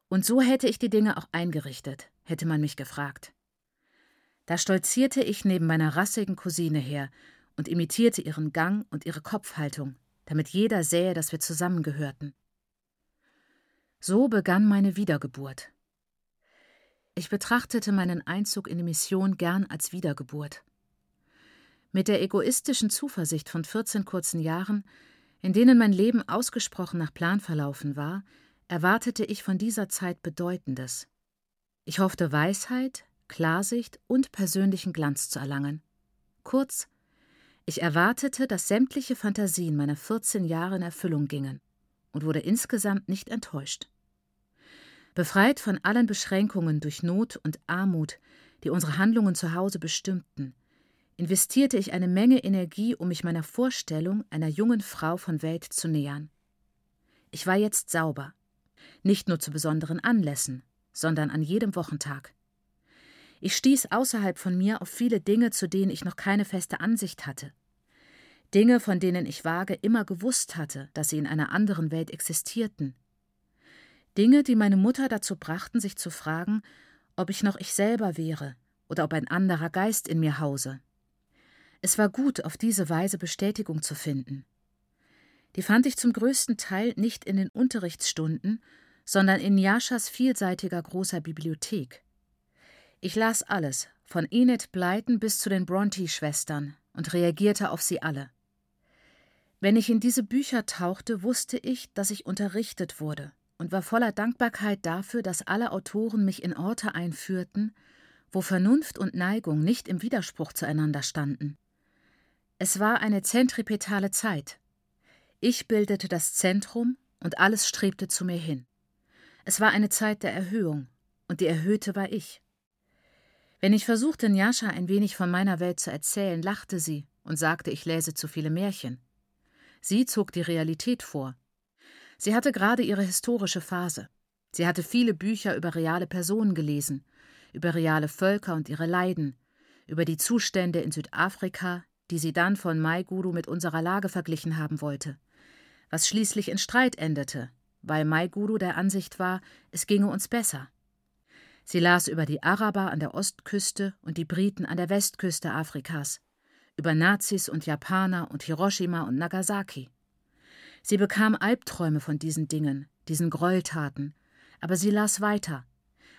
Und 0.09 0.27
so 0.27 0.41
hätte 0.41 0.67
ich 0.67 0.81
die 0.81 0.91
Dinge 0.91 1.17
auch 1.17 1.29
eingerichtet, 1.31 2.11
hätte 2.25 2.45
man 2.45 2.61
mich 2.61 2.75
gefragt. 2.75 3.33
Da 4.47 4.59
stolzierte 4.59 5.23
ich 5.23 5.45
neben 5.45 5.69
meiner 5.69 5.95
rassigen 5.95 6.35
Cousine 6.35 6.81
her 6.81 7.09
und 7.57 7.69
imitierte 7.69 8.21
ihren 8.21 8.53
Gang 8.53 8.85
und 8.91 9.07
ihre 9.07 9.21
Kopfhaltung, 9.21 9.95
damit 10.25 10.49
jeder 10.49 10.83
sähe, 10.83 11.15
dass 11.15 11.31
wir 11.31 11.39
zusammengehörten. 11.39 12.35
So 14.01 14.27
begann 14.27 14.67
meine 14.67 14.97
Wiedergeburt. 14.97 15.71
Ich 17.19 17.31
betrachtete 17.31 17.93
meinen 17.93 18.27
Einzug 18.27 18.69
in 18.69 18.77
die 18.77 18.85
Mission 18.85 19.39
gern 19.39 19.65
als 19.65 19.91
Wiedergeburt. 19.93 20.63
Mit 21.91 22.09
der 22.09 22.21
egoistischen 22.21 22.91
Zuversicht 22.91 23.49
von 23.49 23.65
14 23.65 24.05
kurzen 24.05 24.39
Jahren, 24.39 24.85
in 25.41 25.55
denen 25.55 25.79
mein 25.79 25.95
Leben 25.95 26.29
ausgesprochen 26.29 26.99
nach 26.99 27.15
Plan 27.15 27.41
verlaufen 27.41 27.97
war, 27.97 28.23
erwartete 28.69 29.25
ich 29.25 29.43
von 29.43 29.57
dieser 29.57 29.89
Zeit 29.89 30.23
Bedeutendes. 30.23 31.09
Ich 31.87 32.01
hoffte 32.01 32.33
Weisheit, 32.33 33.07
Klarsicht 33.29 33.99
und 34.07 34.31
persönlichen 34.31 34.93
Glanz 34.93 35.31
zu 35.31 35.39
erlangen. 35.39 35.81
Kurz, 36.43 36.87
ich 37.65 37.81
erwartete, 37.81 38.47
dass 38.47 38.69
sämtliche 38.69 39.17
Fantasien 39.17 39.75
meiner 39.75 39.97
14 39.97 40.45
Jahre 40.45 40.77
in 40.77 40.83
Erfüllung 40.83 41.29
gingen 41.29 41.63
und 42.13 42.25
wurde 42.27 42.41
insgesamt 42.41 43.09
nicht 43.09 43.31
enttäuscht. 43.31 43.89
Befreit 45.17 45.61
von 45.61 45.81
allen 45.83 46.05
Beschränkungen 46.05 46.79
durch 46.79 47.03
Not 47.03 47.41
und 47.43 47.59
Armut, 47.67 48.19
die 48.63 48.69
unsere 48.69 48.99
Handlungen 48.99 49.35
zu 49.35 49.55
Hause 49.55 49.79
bestimmten, 49.79 50.55
investierte 51.17 51.79
ich 51.79 51.95
eine 51.95 52.07
Menge 52.07 52.45
Energie, 52.45 52.95
um 52.95 53.09
mich 53.09 53.25
meiner 53.25 53.43
Vorstellung 53.43 54.25
einer 54.29 54.49
jungen 54.49 54.83
Frau 54.83 55.17
von 55.17 55.41
Welt 55.41 55.65
zu 55.65 55.89
nähern. 55.89 56.29
Ich 57.31 57.47
war 57.47 57.57
jetzt 57.57 57.89
sauber, 57.89 58.35
nicht 59.03 59.27
nur 59.27 59.39
zu 59.39 59.51
besonderen 59.51 60.01
Anlässen, 60.01 60.63
sondern 60.93 61.31
an 61.31 61.41
jedem 61.41 61.75
Wochentag. 61.77 62.35
Ich 63.41 63.57
stieß 63.57 63.93
außerhalb 63.93 64.37
von 64.37 64.59
mir 64.59 64.83
auf 64.83 64.91
viele 64.91 65.23
Dinge, 65.23 65.49
zu 65.49 65.67
denen 65.67 65.91
ich 65.91 66.05
noch 66.05 66.17
keine 66.17 66.45
feste 66.45 66.81
Ansicht 66.81 67.27
hatte. 67.27 67.55
Dinge, 68.53 68.81
von 68.81 69.01
denen 69.01 69.25
ich 69.25 69.47
vage 69.47 69.79
immer 69.81 70.05
gewusst 70.05 70.57
hatte, 70.57 70.91
dass 70.93 71.09
sie 71.09 71.17
in 71.17 71.27
einer 71.27 71.53
anderen 71.53 71.91
Welt 71.91 72.11
existierten. 72.11 72.95
Dinge, 74.17 74.43
die 74.43 74.57
meine 74.57 74.77
Mutter 74.77 75.09
dazu 75.09 75.37
brachten, 75.37 75.79
sich 75.81 75.97
zu 75.97 76.11
fragen, 76.11 76.63
ob 77.17 77.29
ich 77.29 77.43
noch 77.43 77.57
ich 77.57 77.75
selber 77.75 78.17
wäre 78.17 78.57
oder 78.89 79.05
ob 79.05 79.13
ein 79.13 79.29
anderer 79.29 79.69
Geist 79.69 80.09
in 80.09 80.21
mir 80.21 80.41
hause. 80.41 80.81
Es 81.83 81.99
war 81.99 82.09
gut, 82.09 82.45
auf 82.45 82.57
diese 82.57 82.89
Weise 82.89 83.19
Bestätigung 83.19 83.83
zu 83.83 83.95
finden. 83.95 84.45
Die 85.57 85.63
fand 85.63 85.87
ich 85.87 85.97
zum 85.97 86.13
größten 86.13 86.57
Teil 86.57 86.95
nicht 86.97 87.25
in 87.25 87.37
den 87.37 87.49
Unterrichtsstunden, 87.49 88.63
sondern 89.05 89.41
in 89.41 89.59
Jaschas 89.59 90.09
vielseitiger 90.09 90.83
großer 90.83 91.21
Bibliothek. 91.21 92.03
Ich 93.01 93.15
las 93.15 93.43
alles, 93.43 93.89
von 94.05 94.27
Enid 94.31 94.73
Blyton 94.73 95.21
bis 95.21 95.39
zu 95.39 95.49
den 95.49 95.67
Bronte-Schwestern, 95.67 96.75
und 96.93 97.13
reagierte 97.13 97.71
auf 97.71 97.83
sie 97.83 98.01
alle. 98.01 98.31
Wenn 99.61 99.77
ich 99.77 99.91
in 99.91 100.01
diese 100.01 100.23
Bücher 100.23 100.65
tauchte, 100.65 101.23
wusste 101.23 101.59
ich, 101.59 101.93
dass 101.93 102.11
ich 102.11 102.27
unterrichtet 102.27 103.01
wurde 103.01 103.33
und 103.59 103.73
war 103.73 103.83
voller 103.83 104.13
Dankbarkeit 104.13 104.85
dafür, 104.85 105.23
dass 105.23 105.47
alle 105.47 105.73
Autoren 105.73 106.25
mich 106.25 106.43
in 106.43 106.57
Orte 106.57 106.95
einführten, 106.95 107.75
wo 108.31 108.41
Vernunft 108.41 108.99
und 108.99 109.15
Neigung 109.15 109.61
nicht 109.61 109.89
im 109.89 110.03
Widerspruch 110.03 110.53
zueinander 110.53 111.03
standen. 111.03 111.57
Es 112.59 112.79
war 112.79 113.01
eine 113.01 113.23
zentripetale 113.23 114.11
Zeit. 114.11 114.59
Ich 115.41 115.69
bildete 115.69 116.09
das 116.09 116.35
Zentrum 116.35 116.97
und 117.21 117.39
alles 117.39 117.69
strebte 117.69 118.09
zu 118.09 118.25
mir 118.25 118.39
hin. 118.39 118.67
Es 119.45 119.61
war 119.61 119.71
eine 119.71 119.89
Zeit 119.89 120.23
der 120.23 120.33
Erhöhung, 120.33 120.89
und 121.29 121.41
die 121.41 121.47
Erhöhte 121.47 121.95
war 121.95 122.11
ich. 122.11 122.43
Wenn 123.61 123.73
ich 123.73 123.85
versuchte, 123.85 124.29
Njascha 124.29 124.69
ein 124.69 124.89
wenig 124.89 125.17
von 125.17 125.31
meiner 125.31 125.61
Welt 125.61 125.81
zu 125.81 125.91
erzählen, 125.91 126.43
lachte 126.43 126.79
sie 126.79 127.07
und 127.25 127.37
sagte, 127.37 127.71
ich 127.71 127.85
läse 127.85 128.15
zu 128.15 128.29
viele 128.29 128.51
Märchen. 128.51 129.01
Sie 129.81 130.05
zog 130.05 130.33
die 130.33 130.43
Realität 130.43 131.03
vor. 131.03 131.37
Sie 132.17 132.35
hatte 132.35 132.53
gerade 132.53 132.83
ihre 132.83 133.03
historische 133.03 133.61
Phase. 133.61 134.09
Sie 134.53 134.67
hatte 134.67 134.83
viele 134.83 135.13
Bücher 135.13 135.57
über 135.57 135.75
reale 135.75 136.07
Personen 136.07 136.55
gelesen, 136.55 137.05
über 137.53 137.75
reale 137.75 138.09
Völker 138.09 138.55
und 138.55 138.69
ihre 138.69 138.87
Leiden, 138.87 139.37
über 139.87 140.05
die 140.05 140.17
Zustände 140.17 140.81
in 140.81 140.93
Südafrika, 140.93 141.85
die 142.11 142.19
sie 142.19 142.33
dann 142.33 142.57
von 142.57 142.81
Maiguru 142.81 143.33
mit 143.33 143.49
unserer 143.49 143.83
Lage 143.83 144.09
verglichen 144.09 144.57
haben 144.57 144.81
wollte, 144.81 145.19
was 145.91 146.09
schließlich 146.09 146.51
in 146.51 146.59
Streit 146.59 146.97
endete, 146.97 147.51
weil 147.83 148.05
Maiguru 148.05 148.59
der 148.59 148.77
Ansicht 148.77 149.19
war, 149.19 149.41
es 149.71 149.87
ginge 149.87 150.09
uns 150.09 150.29
besser. 150.29 150.69
Sie 151.65 151.81
las 151.81 152.07
über 152.09 152.27
die 152.27 152.43
Araber 152.43 152.93
an 152.93 153.01
der 153.01 153.15
Ostküste 153.15 153.95
und 154.01 154.19
die 154.19 154.25
Briten 154.25 154.65
an 154.65 154.77
der 154.77 154.89
Westküste 154.89 155.51
Afrikas, 155.51 156.21
über 156.77 156.95
Nazis 156.95 157.49
und 157.49 157.67
Japaner 157.67 158.31
und 158.31 158.45
Hiroshima 158.45 159.03
und 159.03 159.17
Nagasaki. 159.17 159.91
Sie 160.89 160.99
bekam 160.99 161.35
Albträume 161.35 161.99
von 161.99 162.21
diesen 162.21 162.47
Dingen, 162.47 162.89
diesen 163.09 163.29
Gräueltaten, 163.29 164.15
aber 164.61 164.77
sie 164.77 164.91
las 164.91 165.21
weiter, 165.21 165.67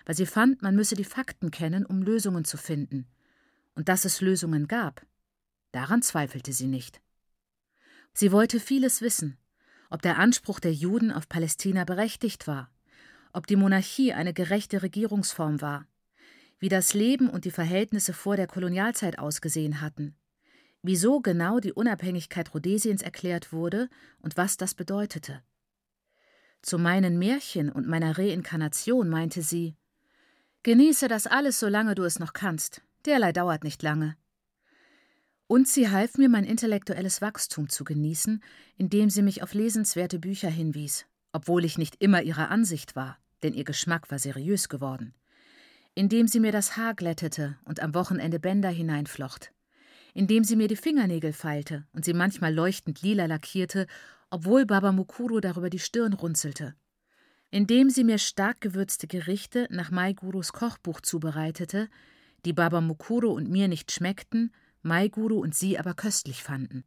weil 0.04 0.14
sie 0.14 0.26
fand, 0.26 0.60
man 0.60 0.76
müsse 0.76 0.94
die 0.94 1.06
Fakten 1.06 1.50
kennen, 1.50 1.86
um 1.86 2.02
Lösungen 2.02 2.44
zu 2.44 2.58
finden. 2.58 3.06
Und 3.74 3.88
dass 3.88 4.04
es 4.04 4.20
Lösungen 4.20 4.68
gab, 4.68 5.06
daran 5.72 6.02
zweifelte 6.02 6.52
sie 6.52 6.66
nicht. 6.66 7.00
Sie 8.12 8.30
wollte 8.30 8.60
vieles 8.60 9.00
wissen, 9.00 9.38
ob 9.88 10.02
der 10.02 10.18
Anspruch 10.18 10.60
der 10.60 10.74
Juden 10.74 11.12
auf 11.12 11.30
Palästina 11.30 11.84
berechtigt 11.84 12.46
war, 12.46 12.70
ob 13.32 13.46
die 13.46 13.56
Monarchie 13.56 14.12
eine 14.12 14.34
gerechte 14.34 14.82
Regierungsform 14.82 15.62
war, 15.62 15.86
wie 16.58 16.68
das 16.68 16.92
Leben 16.92 17.30
und 17.30 17.46
die 17.46 17.52
Verhältnisse 17.52 18.12
vor 18.12 18.36
der 18.36 18.46
Kolonialzeit 18.46 19.18
ausgesehen 19.18 19.80
hatten, 19.80 20.14
wieso 20.82 21.20
genau 21.20 21.60
die 21.60 21.72
Unabhängigkeit 21.72 22.54
Rhodesiens 22.54 23.02
erklärt 23.02 23.52
wurde 23.52 23.88
und 24.20 24.36
was 24.36 24.56
das 24.56 24.74
bedeutete. 24.74 25.42
Zu 26.62 26.78
meinen 26.78 27.18
Märchen 27.18 27.70
und 27.70 27.86
meiner 27.86 28.18
Reinkarnation 28.18 29.08
meinte 29.08 29.42
sie 29.42 29.76
Genieße 30.62 31.08
das 31.08 31.26
alles, 31.26 31.60
solange 31.60 31.94
du 31.94 32.04
es 32.04 32.18
noch 32.18 32.32
kannst, 32.32 32.82
derlei 33.06 33.32
dauert 33.32 33.64
nicht 33.64 33.82
lange. 33.82 34.16
Und 35.46 35.68
sie 35.68 35.88
half 35.88 36.18
mir, 36.18 36.28
mein 36.28 36.44
intellektuelles 36.44 37.22
Wachstum 37.22 37.68
zu 37.68 37.84
genießen, 37.84 38.42
indem 38.76 39.08
sie 39.08 39.22
mich 39.22 39.42
auf 39.42 39.54
lesenswerte 39.54 40.18
Bücher 40.18 40.50
hinwies, 40.50 41.06
obwohl 41.32 41.64
ich 41.64 41.78
nicht 41.78 42.02
immer 42.02 42.22
ihrer 42.22 42.50
Ansicht 42.50 42.96
war 42.96 43.18
denn 43.42 43.54
ihr 43.54 43.64
Geschmack 43.64 44.10
war 44.10 44.18
seriös 44.18 44.68
geworden, 44.68 45.14
indem 45.94 46.28
sie 46.28 46.40
mir 46.40 46.52
das 46.52 46.76
Haar 46.76 46.94
glättete 46.94 47.58
und 47.64 47.80
am 47.80 47.94
Wochenende 47.94 48.40
Bänder 48.40 48.70
hineinflocht, 48.70 49.52
indem 50.14 50.44
sie 50.44 50.56
mir 50.56 50.68
die 50.68 50.76
Fingernägel 50.76 51.32
feilte 51.32 51.86
und 51.92 52.04
sie 52.04 52.14
manchmal 52.14 52.54
leuchtend 52.54 53.02
lila 53.02 53.26
lackierte, 53.26 53.86
obwohl 54.30 54.66
Baba 54.66 54.92
Mukuru 54.92 55.40
darüber 55.40 55.70
die 55.70 55.78
Stirn 55.78 56.12
runzelte, 56.12 56.74
indem 57.50 57.90
sie 57.90 58.04
mir 58.04 58.18
stark 58.18 58.60
gewürzte 58.60 59.06
Gerichte 59.06 59.66
nach 59.70 59.90
Maigurus 59.90 60.52
Kochbuch 60.52 61.00
zubereitete, 61.00 61.88
die 62.44 62.52
Baba 62.52 62.80
Mukuru 62.80 63.30
und 63.30 63.50
mir 63.50 63.68
nicht 63.68 63.90
schmeckten, 63.92 64.52
Maiguru 64.82 65.40
und 65.40 65.54
sie 65.54 65.78
aber 65.78 65.94
köstlich 65.94 66.42
fanden. 66.42 66.84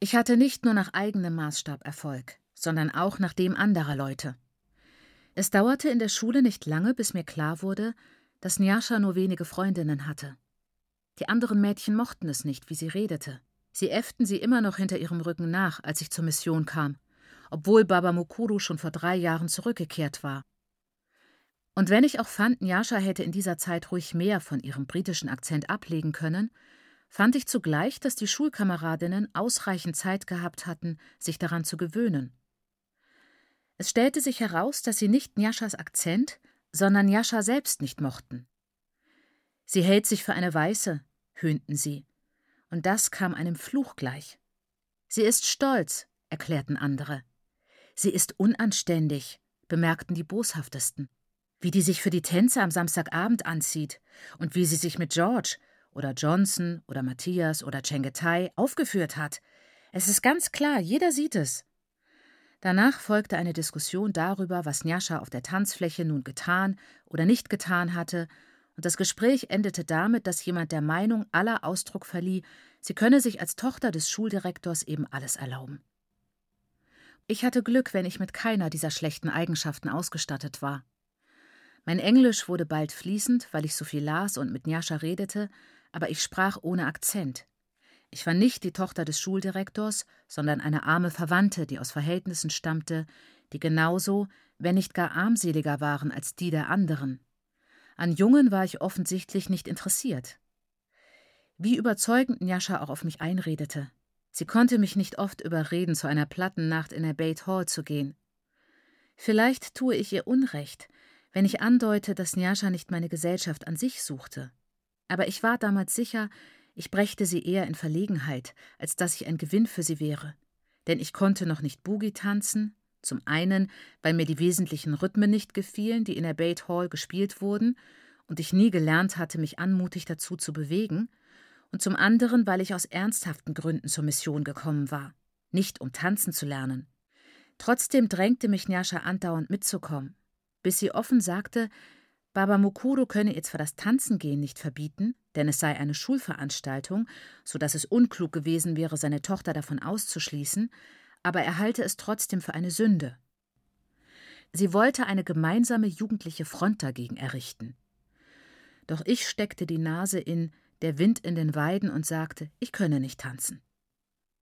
Ich 0.00 0.14
hatte 0.14 0.36
nicht 0.36 0.64
nur 0.64 0.74
nach 0.74 0.92
eigenem 0.92 1.34
Maßstab 1.36 1.84
Erfolg, 1.84 2.38
sondern 2.54 2.90
auch 2.90 3.18
nach 3.18 3.32
dem 3.32 3.56
anderer 3.56 3.96
Leute. 3.96 4.36
Es 5.34 5.50
dauerte 5.50 5.88
in 5.88 5.98
der 5.98 6.08
Schule 6.08 6.42
nicht 6.42 6.66
lange, 6.66 6.92
bis 6.92 7.14
mir 7.14 7.24
klar 7.24 7.62
wurde, 7.62 7.94
dass 8.40 8.58
Njascha 8.58 8.98
nur 8.98 9.14
wenige 9.14 9.44
Freundinnen 9.44 10.06
hatte. 10.06 10.36
Die 11.18 11.28
anderen 11.28 11.60
Mädchen 11.60 11.94
mochten 11.94 12.28
es 12.28 12.44
nicht, 12.44 12.70
wie 12.70 12.74
sie 12.74 12.88
redete. 12.88 13.40
Sie 13.70 13.90
äfften 13.90 14.26
sie 14.26 14.36
immer 14.36 14.60
noch 14.60 14.76
hinter 14.76 14.98
ihrem 14.98 15.20
Rücken 15.20 15.50
nach, 15.50 15.80
als 15.82 16.00
ich 16.00 16.10
zur 16.10 16.24
Mission 16.24 16.66
kam, 16.66 16.96
obwohl 17.50 17.84
Baba 17.84 18.12
Mukuru 18.12 18.58
schon 18.58 18.78
vor 18.78 18.90
drei 18.90 19.16
Jahren 19.16 19.48
zurückgekehrt 19.48 20.22
war. 20.22 20.44
Und 21.74 21.88
wenn 21.88 22.04
ich 22.04 22.20
auch 22.20 22.26
fand, 22.26 22.60
Njascha 22.60 22.96
hätte 22.96 23.22
in 23.22 23.32
dieser 23.32 23.56
Zeit 23.56 23.90
ruhig 23.92 24.14
mehr 24.14 24.40
von 24.40 24.60
ihrem 24.60 24.86
britischen 24.86 25.30
Akzent 25.30 25.70
ablegen 25.70 26.12
können, 26.12 26.50
fand 27.08 27.34
ich 27.34 27.46
zugleich, 27.46 27.98
dass 27.98 28.14
die 28.14 28.26
Schulkameradinnen 28.26 29.34
ausreichend 29.34 29.96
Zeit 29.96 30.26
gehabt 30.26 30.66
hatten, 30.66 30.98
sich 31.18 31.38
daran 31.38 31.64
zu 31.64 31.76
gewöhnen. 31.76 32.32
Es 33.78 33.90
stellte 33.90 34.20
sich 34.20 34.40
heraus, 34.40 34.82
dass 34.82 34.98
sie 34.98 35.08
nicht 35.08 35.38
Njaschas 35.38 35.74
Akzent, 35.74 36.40
sondern 36.72 37.06
Njascha 37.06 37.42
selbst 37.42 37.82
nicht 37.82 38.00
mochten. 38.00 38.46
Sie 39.74 39.80
hält 39.80 40.04
sich 40.04 40.22
für 40.22 40.34
eine 40.34 40.52
Weiße, 40.52 41.00
höhnten 41.32 41.76
sie, 41.76 42.04
und 42.68 42.84
das 42.84 43.10
kam 43.10 43.32
einem 43.32 43.56
Fluch 43.56 43.96
gleich. 43.96 44.38
Sie 45.08 45.22
ist 45.22 45.46
stolz, 45.46 46.06
erklärten 46.28 46.76
andere. 46.76 47.22
Sie 47.94 48.10
ist 48.10 48.38
unanständig, 48.38 49.40
bemerkten 49.68 50.14
die 50.14 50.24
boshaftesten. 50.24 51.08
Wie 51.58 51.70
die 51.70 51.80
sich 51.80 52.02
für 52.02 52.10
die 52.10 52.20
Tänze 52.20 52.60
am 52.60 52.70
Samstagabend 52.70 53.46
anzieht 53.46 54.02
und 54.36 54.54
wie 54.54 54.66
sie 54.66 54.76
sich 54.76 54.98
mit 54.98 55.14
George 55.14 55.56
oder 55.92 56.12
Johnson 56.12 56.82
oder 56.86 57.02
Matthias 57.02 57.64
oder 57.64 57.80
Chengetai 57.80 58.52
aufgeführt 58.56 59.16
hat. 59.16 59.40
Es 59.90 60.06
ist 60.06 60.20
ganz 60.20 60.52
klar, 60.52 60.80
jeder 60.80 61.12
sieht 61.12 61.34
es. 61.34 61.64
Danach 62.60 63.00
folgte 63.00 63.38
eine 63.38 63.54
Diskussion 63.54 64.12
darüber, 64.12 64.66
was 64.66 64.84
Njascha 64.84 65.20
auf 65.20 65.30
der 65.30 65.42
Tanzfläche 65.42 66.04
nun 66.04 66.24
getan 66.24 66.78
oder 67.06 67.24
nicht 67.24 67.48
getan 67.48 67.94
hatte, 67.94 68.28
und 68.76 68.84
das 68.84 68.96
Gespräch 68.96 69.46
endete 69.50 69.84
damit, 69.84 70.26
dass 70.26 70.44
jemand 70.44 70.72
der 70.72 70.80
Meinung 70.80 71.26
aller 71.30 71.64
Ausdruck 71.64 72.06
verlieh, 72.06 72.42
sie 72.80 72.94
könne 72.94 73.20
sich 73.20 73.40
als 73.40 73.56
Tochter 73.56 73.90
des 73.90 74.08
Schuldirektors 74.08 74.82
eben 74.82 75.06
alles 75.06 75.36
erlauben. 75.36 75.82
Ich 77.26 77.44
hatte 77.44 77.62
Glück, 77.62 77.94
wenn 77.94 78.04
ich 78.04 78.18
mit 78.18 78.32
keiner 78.32 78.70
dieser 78.70 78.90
schlechten 78.90 79.28
Eigenschaften 79.28 79.88
ausgestattet 79.88 80.62
war. 80.62 80.84
Mein 81.84 81.98
Englisch 81.98 82.48
wurde 82.48 82.66
bald 82.66 82.92
fließend, 82.92 83.48
weil 83.52 83.64
ich 83.64 83.76
so 83.76 83.84
viel 83.84 84.02
las 84.02 84.38
und 84.38 84.52
mit 84.52 84.66
Njascha 84.66 84.96
redete, 84.96 85.48
aber 85.92 86.10
ich 86.10 86.22
sprach 86.22 86.58
ohne 86.62 86.86
Akzent. 86.86 87.46
Ich 88.10 88.26
war 88.26 88.34
nicht 88.34 88.62
die 88.62 88.72
Tochter 88.72 89.04
des 89.04 89.20
Schuldirektors, 89.20 90.06
sondern 90.28 90.60
eine 90.60 90.84
arme 90.84 91.10
Verwandte, 91.10 91.66
die 91.66 91.78
aus 91.78 91.90
Verhältnissen 91.90 92.50
stammte, 92.50 93.06
die 93.52 93.58
genauso, 93.58 94.28
wenn 94.58 94.74
nicht 94.74 94.94
gar 94.94 95.12
armseliger 95.12 95.80
waren 95.80 96.12
als 96.12 96.34
die 96.36 96.50
der 96.50 96.68
anderen. 96.68 97.20
An 97.96 98.12
Jungen 98.12 98.50
war 98.50 98.64
ich 98.64 98.80
offensichtlich 98.80 99.48
nicht 99.48 99.68
interessiert. 99.68 100.38
Wie 101.58 101.76
überzeugend 101.76 102.40
Njascha 102.40 102.80
auch 102.80 102.90
auf 102.90 103.04
mich 103.04 103.20
einredete. 103.20 103.90
Sie 104.30 104.46
konnte 104.46 104.78
mich 104.78 104.96
nicht 104.96 105.18
oft 105.18 105.42
überreden, 105.42 105.94
zu 105.94 106.06
einer 106.06 106.26
Plattennacht 106.26 106.92
in 106.92 107.02
der 107.02 107.12
Bait 107.12 107.46
Hall 107.46 107.66
zu 107.66 107.84
gehen. 107.84 108.16
Vielleicht 109.14 109.74
tue 109.74 109.94
ich 109.94 110.12
ihr 110.12 110.26
Unrecht, 110.26 110.88
wenn 111.32 111.44
ich 111.44 111.60
andeute, 111.60 112.14
dass 112.14 112.36
Njascha 112.36 112.70
nicht 112.70 112.90
meine 112.90 113.08
Gesellschaft 113.08 113.66
an 113.66 113.76
sich 113.76 114.02
suchte. 114.02 114.50
Aber 115.08 115.28
ich 115.28 115.42
war 115.42 115.58
damals 115.58 115.94
sicher, 115.94 116.30
ich 116.74 116.90
brächte 116.90 117.26
sie 117.26 117.42
eher 117.42 117.66
in 117.66 117.74
Verlegenheit, 117.74 118.54
als 118.78 118.96
dass 118.96 119.14
ich 119.14 119.26
ein 119.26 119.36
Gewinn 119.36 119.66
für 119.66 119.82
sie 119.82 120.00
wäre. 120.00 120.34
Denn 120.86 120.98
ich 120.98 121.12
konnte 121.12 121.46
noch 121.46 121.60
nicht 121.60 121.82
Boogie 121.82 122.12
tanzen, 122.12 122.74
zum 123.02 123.20
einen, 123.24 123.70
weil 124.02 124.14
mir 124.14 124.24
die 124.24 124.38
wesentlichen 124.38 124.94
Rhythmen 124.94 125.30
nicht 125.30 125.54
gefielen, 125.54 126.04
die 126.04 126.16
in 126.16 126.22
der 126.22 126.34
Bait 126.34 126.68
Hall 126.68 126.88
gespielt 126.88 127.40
wurden, 127.40 127.76
und 128.26 128.40
ich 128.40 128.52
nie 128.52 128.70
gelernt 128.70 129.18
hatte, 129.18 129.38
mich 129.38 129.58
anmutig 129.58 130.04
dazu 130.04 130.36
zu 130.36 130.52
bewegen, 130.52 131.08
und 131.70 131.82
zum 131.82 131.96
anderen, 131.96 132.46
weil 132.46 132.60
ich 132.60 132.74
aus 132.74 132.84
ernsthaften 132.84 133.54
Gründen 133.54 133.88
zur 133.88 134.04
Mission 134.04 134.44
gekommen 134.44 134.90
war, 134.90 135.14
nicht 135.50 135.80
um 135.80 135.92
tanzen 135.92 136.32
zu 136.32 136.46
lernen. 136.46 136.86
Trotzdem 137.58 138.08
drängte 138.08 138.48
mich 138.48 138.68
Nyasha 138.68 138.98
andauernd 138.98 139.50
mitzukommen, 139.50 140.14
bis 140.62 140.78
sie 140.78 140.92
offen 140.92 141.20
sagte, 141.20 141.68
Baba 142.34 142.56
Mukuru 142.56 143.04
könne 143.06 143.34
ihr 143.34 143.42
zwar 143.42 143.58
das 143.58 143.76
Tanzen 143.76 144.18
gehen 144.18 144.40
nicht 144.40 144.58
verbieten, 144.58 145.14
denn 145.34 145.48
es 145.48 145.58
sei 145.58 145.76
eine 145.76 145.94
Schulveranstaltung, 145.94 147.06
so 147.44 147.58
dass 147.58 147.74
es 147.74 147.84
unklug 147.84 148.32
gewesen 148.32 148.76
wäre, 148.76 148.96
seine 148.96 149.20
Tochter 149.20 149.52
davon 149.52 149.78
auszuschließen, 149.78 150.70
aber 151.22 151.42
er 151.42 151.58
halte 151.58 151.82
es 151.82 151.96
trotzdem 151.96 152.40
für 152.40 152.54
eine 152.54 152.70
Sünde. 152.70 153.16
Sie 154.52 154.72
wollte 154.72 155.06
eine 155.06 155.24
gemeinsame 155.24 155.86
jugendliche 155.86 156.44
Front 156.44 156.82
dagegen 156.82 157.16
errichten. 157.16 157.76
Doch 158.86 159.02
ich 159.06 159.28
steckte 159.28 159.66
die 159.66 159.78
Nase 159.78 160.18
in 160.18 160.52
Der 160.82 160.98
Wind 160.98 161.20
in 161.20 161.34
den 161.34 161.54
Weiden 161.54 161.90
und 161.90 162.04
sagte, 162.04 162.50
ich 162.58 162.72
könne 162.72 163.00
nicht 163.00 163.20
tanzen. 163.20 163.62